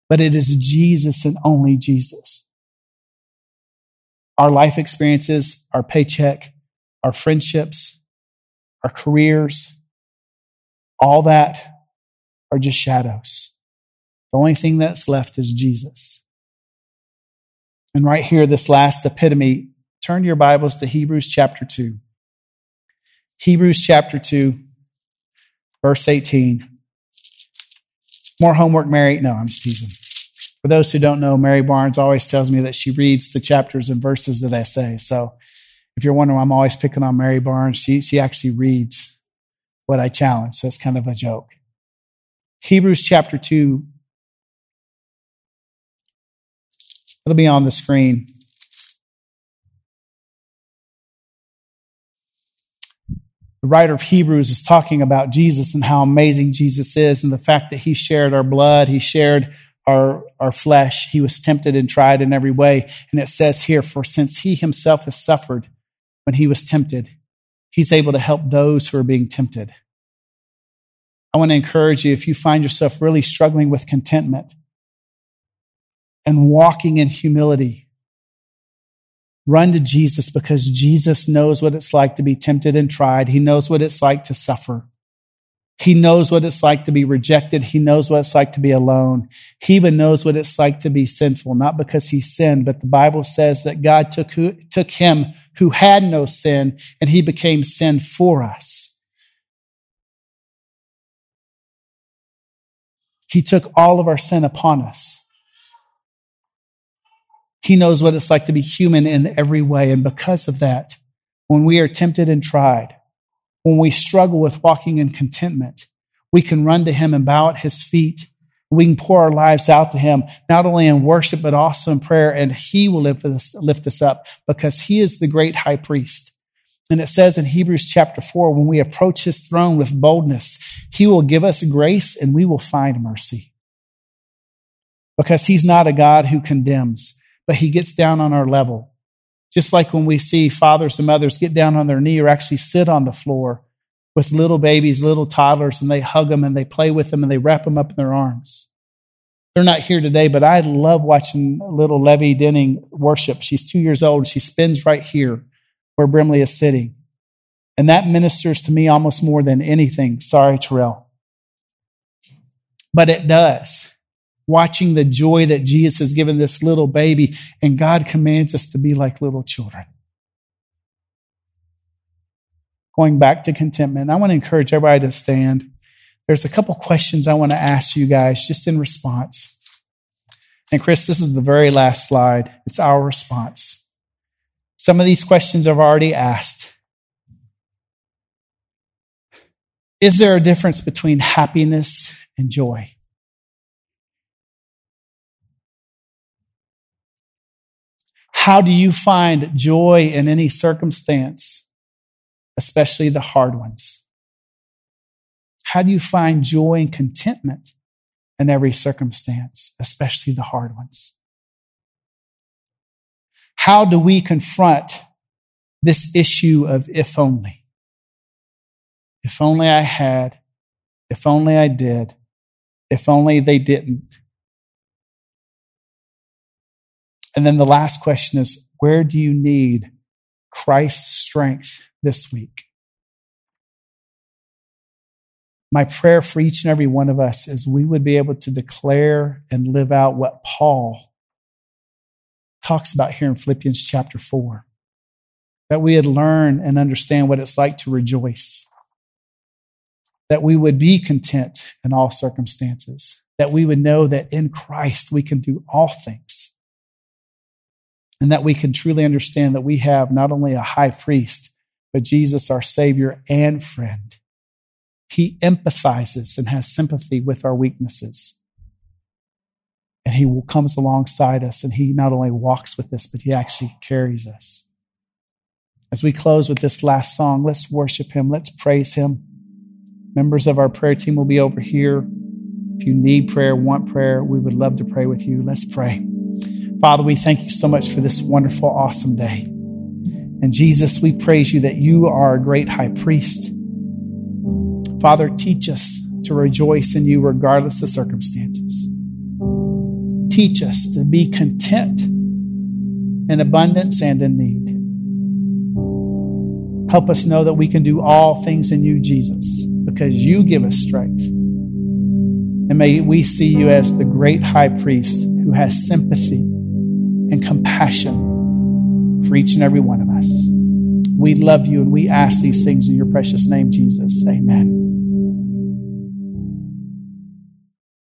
But 0.07 0.19
it 0.19 0.33
is 0.33 0.55
Jesus 0.55 1.25
and 1.25 1.37
only 1.43 1.77
Jesus. 1.77 2.47
Our 4.37 4.49
life 4.49 4.77
experiences, 4.77 5.67
our 5.73 5.83
paycheck, 5.83 6.53
our 7.03 7.11
friendships, 7.11 8.01
our 8.83 8.89
careers, 8.89 9.77
all 10.97 11.23
that 11.23 11.78
are 12.51 12.59
just 12.59 12.77
shadows. 12.77 13.55
The 14.31 14.37
only 14.37 14.55
thing 14.55 14.77
that's 14.77 15.07
left 15.07 15.37
is 15.37 15.51
Jesus. 15.51 16.25
And 17.93 18.05
right 18.05 18.23
here, 18.23 18.45
this 18.45 18.69
last 18.69 19.05
epitome, 19.05 19.69
turn 20.03 20.23
your 20.23 20.35
Bibles 20.35 20.77
to 20.77 20.85
Hebrews 20.85 21.27
chapter 21.27 21.65
2. 21.65 21.97
Hebrews 23.39 23.81
chapter 23.81 24.19
2, 24.19 24.59
verse 25.81 26.07
18. 26.07 26.67
More 28.41 28.53
homework, 28.53 28.87
Mary? 28.87 29.19
No, 29.19 29.31
I'm 29.31 29.47
just 29.47 29.63
teasing. 29.63 29.89
For 30.61 30.67
those 30.67 30.91
who 30.91 30.99
don't 30.99 31.19
know, 31.19 31.37
Mary 31.37 31.61
Barnes 31.61 31.97
always 31.97 32.27
tells 32.27 32.51
me 32.51 32.61
that 32.61 32.75
she 32.75 32.91
reads 32.91 33.31
the 33.31 33.39
chapters 33.39 33.89
and 33.89 34.01
verses 34.01 34.41
that 34.41 34.53
I 34.53 34.63
say. 34.63 34.97
So 34.97 35.33
if 35.95 36.03
you're 36.03 36.13
wondering, 36.13 36.39
I'm 36.39 36.51
always 36.51 36.75
picking 36.75 37.03
on 37.03 37.17
Mary 37.17 37.39
Barnes. 37.39 37.77
She, 37.77 38.01
she 38.01 38.19
actually 38.19 38.51
reads 38.51 39.17
what 39.85 39.99
I 39.99 40.09
challenge. 40.09 40.55
So 40.55 40.67
it's 40.67 40.77
kind 40.77 40.97
of 40.97 41.07
a 41.07 41.15
joke. 41.15 41.47
Hebrews 42.61 43.01
chapter 43.01 43.37
2. 43.37 43.83
It'll 47.25 47.35
be 47.35 47.47
on 47.47 47.65
the 47.65 47.71
screen. 47.71 48.27
The 53.61 53.67
writer 53.67 53.93
of 53.93 54.01
Hebrews 54.01 54.49
is 54.49 54.63
talking 54.63 55.01
about 55.01 55.31
Jesus 55.31 55.75
and 55.75 55.83
how 55.83 56.01
amazing 56.01 56.53
Jesus 56.53 56.95
is 56.95 57.23
and 57.23 57.33
the 57.33 57.37
fact 57.37 57.71
that 57.71 57.77
he 57.77 57.93
shared 57.93 58.33
our 58.33 58.43
blood, 58.43 58.87
he 58.87 58.99
shared 58.99 59.53
our, 59.85 60.23
our 60.39 60.51
flesh, 60.51 61.09
he 61.09 61.19
was 61.19 61.39
tempted 61.39 61.75
and 61.75 61.89
tried 61.89 62.21
in 62.21 62.31
every 62.31 62.51
way. 62.51 62.89
And 63.11 63.19
it 63.19 63.27
says 63.27 63.63
here, 63.63 63.81
for 63.81 64.03
since 64.03 64.39
he 64.39 64.55
himself 64.55 65.05
has 65.05 65.21
suffered 65.21 65.67
when 66.23 66.35
he 66.35 66.47
was 66.47 66.63
tempted, 66.63 67.09
he's 67.71 67.91
able 67.91 68.13
to 68.13 68.19
help 68.19 68.41
those 68.45 68.87
who 68.87 68.99
are 68.99 69.03
being 69.03 69.27
tempted. 69.27 69.73
I 71.33 71.37
want 71.37 71.51
to 71.51 71.55
encourage 71.55 72.05
you 72.05 72.13
if 72.13 72.27
you 72.27 72.33
find 72.33 72.63
yourself 72.63 73.01
really 73.01 73.21
struggling 73.21 73.69
with 73.69 73.85
contentment 73.85 74.53
and 76.25 76.49
walking 76.49 76.97
in 76.97 77.07
humility, 77.07 77.87
run 79.45 79.71
to 79.73 79.79
Jesus 79.79 80.29
because 80.29 80.69
Jesus 80.69 81.27
knows 81.27 81.61
what 81.61 81.75
it's 81.75 81.93
like 81.93 82.15
to 82.15 82.23
be 82.23 82.35
tempted 82.35 82.75
and 82.75 82.89
tried. 82.89 83.29
He 83.29 83.39
knows 83.39 83.69
what 83.69 83.81
it's 83.81 84.01
like 84.01 84.23
to 84.25 84.33
suffer. 84.33 84.85
He 85.79 85.93
knows 85.93 86.29
what 86.29 86.43
it's 86.43 86.61
like 86.61 86.83
to 86.85 86.91
be 86.91 87.05
rejected. 87.05 87.63
He 87.63 87.79
knows 87.79 88.09
what 88.09 88.19
it's 88.19 88.35
like 88.35 88.51
to 88.53 88.59
be 88.59 88.71
alone. 88.71 89.29
He 89.59 89.75
even 89.75 89.95
knows 89.95 90.25
what 90.25 90.35
it's 90.35 90.59
like 90.59 90.81
to 90.81 90.89
be 90.89 91.05
sinful, 91.05 91.55
not 91.55 91.77
because 91.77 92.09
he 92.09 92.19
sinned, 92.19 92.65
but 92.65 92.81
the 92.81 92.87
Bible 92.87 93.23
says 93.23 93.63
that 93.63 93.81
God 93.81 94.11
took, 94.11 94.31
who, 94.31 94.53
took 94.69 94.91
him 94.91 95.27
who 95.57 95.69
had 95.69 96.03
no 96.03 96.25
sin 96.25 96.77
and 96.99 97.09
he 97.09 97.21
became 97.21 97.63
sin 97.63 98.01
for 98.01 98.43
us. 98.43 98.88
He 103.29 103.41
took 103.41 103.71
all 103.75 103.99
of 103.99 104.07
our 104.07 104.17
sin 104.17 104.43
upon 104.43 104.81
us. 104.81 105.23
He 107.61 107.75
knows 107.75 108.01
what 108.01 108.13
it's 108.13 108.29
like 108.29 108.45
to 108.45 108.51
be 108.51 108.61
human 108.61 109.05
in 109.05 109.37
every 109.37 109.61
way. 109.61 109.91
And 109.91 110.03
because 110.03 110.47
of 110.47 110.59
that, 110.59 110.95
when 111.47 111.65
we 111.65 111.79
are 111.79 111.87
tempted 111.87 112.29
and 112.29 112.41
tried, 112.41 112.95
when 113.63 113.77
we 113.77 113.91
struggle 113.91 114.39
with 114.39 114.63
walking 114.63 114.97
in 114.97 115.09
contentment, 115.09 115.85
we 116.31 116.41
can 116.41 116.65
run 116.65 116.85
to 116.85 116.91
Him 116.91 117.13
and 117.13 117.25
bow 117.25 117.49
at 117.49 117.59
His 117.59 117.83
feet. 117.83 118.27
We 118.71 118.85
can 118.85 118.95
pour 118.95 119.21
our 119.21 119.31
lives 119.31 119.67
out 119.67 119.91
to 119.91 119.97
Him, 119.97 120.23
not 120.47 120.65
only 120.65 120.87
in 120.87 121.03
worship, 121.03 121.41
but 121.41 121.53
also 121.53 121.91
in 121.91 121.99
prayer, 121.99 122.33
and 122.33 122.51
He 122.51 122.87
will 122.87 123.01
lift 123.01 123.25
us, 123.25 123.55
lift 123.55 123.85
us 123.87 124.01
up 124.01 124.25
because 124.47 124.81
He 124.81 124.99
is 124.99 125.19
the 125.19 125.27
great 125.27 125.55
high 125.55 125.77
priest. 125.77 126.31
And 126.89 126.99
it 126.99 127.07
says 127.07 127.37
in 127.37 127.45
Hebrews 127.45 127.85
chapter 127.85 128.19
4 128.19 128.53
when 128.53 128.65
we 128.65 128.79
approach 128.79 129.23
his 129.23 129.41
throne 129.41 129.77
with 129.77 129.99
boldness, 129.99 130.57
he 130.91 131.05
will 131.05 131.21
give 131.21 131.43
us 131.43 131.63
grace 131.63 132.15
and 132.15 132.33
we 132.33 132.45
will 132.45 132.59
find 132.59 133.03
mercy. 133.03 133.53
Because 135.15 135.45
he's 135.45 135.63
not 135.63 135.85
a 135.85 135.93
God 135.93 136.25
who 136.25 136.41
condemns, 136.41 137.21
but 137.45 137.57
he 137.57 137.69
gets 137.69 137.93
down 137.93 138.19
on 138.19 138.33
our 138.33 138.47
level. 138.47 138.93
Just 139.53 139.71
like 139.73 139.93
when 139.93 140.05
we 140.05 140.17
see 140.17 140.49
fathers 140.49 140.97
and 140.97 141.05
mothers 141.05 141.37
get 141.37 141.53
down 141.53 141.75
on 141.75 141.87
their 141.87 142.01
knee 142.01 142.19
or 142.19 142.27
actually 142.27 142.57
sit 142.57 142.89
on 142.89 143.05
the 143.05 143.11
floor 143.11 143.63
with 144.15 144.31
little 144.31 144.57
babies, 144.57 145.03
little 145.03 145.25
toddlers, 145.25 145.81
and 145.81 145.91
they 145.91 145.99
hug 145.99 146.29
them 146.29 146.43
and 146.43 146.57
they 146.57 146.65
play 146.65 146.89
with 146.89 147.11
them 147.11 147.23
and 147.23 147.31
they 147.31 147.37
wrap 147.37 147.65
them 147.65 147.77
up 147.77 147.89
in 147.91 147.95
their 147.95 148.13
arms. 148.13 148.67
They're 149.53 149.63
not 149.63 149.81
here 149.81 150.01
today, 150.01 150.27
but 150.27 150.43
I 150.43 150.61
love 150.61 151.01
watching 151.01 151.59
little 151.59 152.01
Levy 152.01 152.33
Denning 152.33 152.83
worship. 152.91 153.41
She's 153.41 153.69
two 153.69 153.79
years 153.79 154.01
old. 154.01 154.25
She 154.27 154.39
spins 154.39 154.85
right 154.85 155.01
here 155.01 155.43
where 155.99 156.07
Brimley 156.07 156.39
is 156.39 156.57
sitting. 156.57 156.95
And 157.77 157.89
that 157.89 158.07
ministers 158.07 158.61
to 158.61 158.71
me 158.71 158.87
almost 158.87 159.21
more 159.21 159.43
than 159.43 159.61
anything. 159.61 160.21
Sorry, 160.21 160.57
Terrell. 160.57 161.09
But 162.93 163.09
it 163.09 163.27
does. 163.27 163.93
Watching 164.47 164.93
the 164.93 165.03
joy 165.03 165.47
that 165.47 165.65
Jesus 165.65 165.99
has 165.99 166.13
given 166.13 166.37
this 166.37 166.63
little 166.63 166.87
baby, 166.87 167.37
and 167.61 167.77
God 167.77 168.07
commands 168.07 168.55
us 168.55 168.71
to 168.71 168.77
be 168.77 168.93
like 168.93 169.19
little 169.19 169.43
children. 169.43 169.83
Going 172.95 173.19
back 173.19 173.43
to 173.43 173.51
contentment, 173.51 174.09
I 174.09 174.15
want 174.15 174.29
to 174.29 174.35
encourage 174.35 174.71
everybody 174.71 175.01
to 175.01 175.11
stand. 175.11 175.69
There's 176.27 176.45
a 176.45 176.49
couple 176.49 176.75
questions 176.75 177.27
I 177.27 177.33
want 177.33 177.51
to 177.51 177.57
ask 177.57 177.97
you 177.97 178.07
guys 178.07 178.47
just 178.47 178.69
in 178.69 178.79
response. 178.79 179.57
And 180.71 180.81
Chris, 180.81 181.07
this 181.07 181.19
is 181.19 181.33
the 181.33 181.41
very 181.41 181.71
last 181.71 182.07
slide. 182.07 182.53
It's 182.65 182.79
our 182.79 183.03
response. 183.03 183.78
Some 184.79 185.01
of 185.01 185.05
these 185.05 185.25
questions 185.25 185.67
I've 185.67 185.77
already 185.77 186.13
asked. 186.13 186.73
Is 189.99 190.19
there 190.19 190.37
a 190.37 190.39
difference 190.39 190.79
between 190.79 191.19
happiness 191.19 192.15
and 192.37 192.49
joy? 192.49 192.95
How 198.31 198.61
do 198.61 198.71
you 198.71 198.93
find 198.93 199.51
joy 199.53 200.11
in 200.13 200.29
any 200.29 200.47
circumstance, 200.47 201.67
especially 202.55 203.09
the 203.09 203.19
hard 203.19 203.55
ones? 203.55 204.05
How 205.65 205.83
do 205.83 205.91
you 205.91 205.99
find 205.99 206.41
joy 206.41 206.75
and 206.75 206.93
contentment 206.93 207.73
in 208.39 208.49
every 208.49 208.71
circumstance, 208.71 209.75
especially 209.77 210.31
the 210.31 210.43
hard 210.43 210.73
ones? 210.77 211.18
How 213.69 213.85
do 213.85 213.99
we 213.99 214.21
confront 214.21 214.99
this 215.83 216.15
issue 216.15 216.65
of 216.65 216.89
if 216.89 217.19
only? 217.19 217.65
If 219.21 219.43
only 219.43 219.67
I 219.67 219.81
had, 219.81 220.39
if 221.11 221.27
only 221.27 221.55
I 221.55 221.67
did, 221.67 222.15
if 222.89 223.07
only 223.07 223.41
they 223.41 223.59
didn't. 223.59 224.17
And 227.35 227.45
then 227.45 227.57
the 227.57 227.65
last 227.65 228.01
question 228.01 228.39
is 228.39 228.67
where 228.79 229.03
do 229.03 229.19
you 229.19 229.35
need 229.35 229.91
Christ's 230.51 231.19
strength 231.19 231.79
this 232.01 232.33
week? 232.33 232.63
My 235.71 235.83
prayer 235.83 236.23
for 236.23 236.39
each 236.39 236.63
and 236.63 236.71
every 236.71 236.87
one 236.87 237.09
of 237.09 237.19
us 237.19 237.47
is 237.47 237.67
we 237.67 237.85
would 237.85 238.03
be 238.03 238.17
able 238.17 238.33
to 238.33 238.49
declare 238.49 239.43
and 239.51 239.67
live 239.67 239.91
out 239.91 240.15
what 240.15 240.43
Paul 240.43 241.08
talks 242.61 242.93
about 242.93 243.13
here 243.13 243.27
in 243.27 243.35
Philippians 243.35 243.83
chapter 243.83 244.17
4. 244.17 244.65
That 245.69 245.81
we 245.81 245.95
would 245.95 246.05
learn 246.05 246.59
and 246.59 246.79
understand 246.79 247.29
what 247.29 247.39
it's 247.39 247.57
like 247.57 247.77
to 247.77 247.91
rejoice. 247.91 248.65
That 250.29 250.43
we 250.43 250.55
would 250.55 250.79
be 250.79 250.99
content 250.99 251.71
in 251.83 251.93
all 251.93 252.11
circumstances. 252.11 253.21
That 253.37 253.51
we 253.51 253.65
would 253.65 253.79
know 253.79 254.07
that 254.07 254.31
in 254.33 254.49
Christ 254.49 255.11
we 255.11 255.23
can 255.23 255.39
do 255.39 255.63
all 255.67 255.87
things. 255.87 256.55
And 258.21 258.31
that 258.31 258.43
we 258.43 258.53
can 258.53 258.73
truly 258.73 259.05
understand 259.05 259.55
that 259.55 259.61
we 259.61 259.77
have 259.77 260.11
not 260.11 260.31
only 260.31 260.53
a 260.53 260.61
high 260.61 260.91
priest, 260.91 261.55
but 261.93 262.03
Jesus, 262.03 262.51
our 262.51 262.61
Savior 262.61 263.23
and 263.29 263.63
friend 263.63 264.17
he 265.09 265.37
empathizes 265.41 266.37
and 266.37 266.47
has 266.49 266.71
sympathy 266.71 267.19
with 267.19 267.43
our 267.43 267.55
weaknesses. 267.55 268.38
And 270.09 270.15
he 270.15 270.41
comes 270.47 270.75
alongside 270.75 271.43
us 271.43 271.63
and 271.63 271.71
he 271.71 271.93
not 271.93 272.11
only 272.11 272.31
walks 272.31 272.77
with 272.77 272.91
us, 272.91 273.05
but 273.05 273.21
he 273.21 273.31
actually 273.31 273.77
carries 273.79 274.25
us. 274.25 274.67
As 275.91 276.01
we 276.01 276.11
close 276.11 276.49
with 276.49 276.59
this 276.59 276.81
last 276.81 277.15
song, 277.15 277.43
let's 277.43 277.71
worship 277.71 278.11
him. 278.11 278.27
Let's 278.27 278.49
praise 278.49 278.95
him. 278.95 279.23
Members 280.15 280.47
of 280.47 280.57
our 280.57 280.67
prayer 280.67 280.95
team 280.95 281.13
will 281.13 281.25
be 281.25 281.39
over 281.39 281.61
here. 281.61 282.07
If 282.77 282.87
you 282.87 282.95
need 282.95 283.29
prayer, 283.29 283.55
want 283.55 283.91
prayer, 283.91 284.23
we 284.23 284.39
would 284.39 284.55
love 284.55 284.77
to 284.77 284.83
pray 284.83 285.05
with 285.05 285.21
you. 285.21 285.43
Let's 285.43 285.63
pray. 285.63 286.03
Father, 286.81 287.03
we 287.03 287.15
thank 287.15 287.43
you 287.43 287.51
so 287.51 287.67
much 287.67 287.89
for 287.89 288.01
this 288.01 288.19
wonderful, 288.19 288.67
awesome 288.67 289.15
day. 289.15 289.43
And 290.41 290.51
Jesus, 290.51 291.01
we 291.01 291.13
praise 291.13 291.53
you 291.53 291.59
that 291.59 291.75
you 291.75 292.07
are 292.07 292.33
a 292.33 292.41
great 292.41 292.67
high 292.67 292.89
priest 292.89 293.51
Father, 295.01 295.29
teach 295.29 295.69
us 295.69 296.01
to 296.25 296.33
rejoice 296.33 296.93
in 296.93 297.05
you 297.05 297.21
regardless 297.21 297.81
of 297.81 297.89
circumstances. 297.89 298.88
Teach 300.39 300.63
us 300.63 300.87
to 300.93 301.03
be 301.03 301.29
content 301.29 301.99
in 301.99 303.41
abundance 303.41 304.01
and 304.01 304.21
in 304.21 304.37
need. 304.37 304.69
Help 306.89 307.09
us 307.09 307.25
know 307.25 307.43
that 307.43 307.55
we 307.55 307.67
can 307.67 307.83
do 307.83 307.99
all 307.99 308.41
things 308.41 308.71
in 308.71 308.81
you, 308.81 309.01
Jesus, 309.01 309.65
because 309.83 310.15
you 310.15 310.45
give 310.45 310.63
us 310.63 310.77
strength. 310.77 311.23
And 311.23 312.77
may 312.77 313.01
we 313.01 313.21
see 313.21 313.49
you 313.49 313.67
as 313.67 313.97
the 313.97 314.05
great 314.05 314.41
high 314.41 314.69
priest 314.69 315.23
who 315.23 315.51
has 315.51 315.85
sympathy 315.85 316.37
and 316.39 317.45
compassion 317.45 319.25
for 319.27 319.35
each 319.35 319.55
and 319.55 319.61
every 319.61 319.81
one 319.81 319.99
of 319.99 320.07
us. 320.07 320.31
We 321.17 321.35
love 321.35 321.65
you 321.65 321.81
and 321.81 321.91
we 321.91 322.07
ask 322.07 322.41
these 322.41 322.63
things 322.63 322.87
in 322.87 322.95
your 322.95 323.07
precious 323.07 323.45
name, 323.45 323.73
Jesus. 323.73 324.25
Amen. 324.25 324.98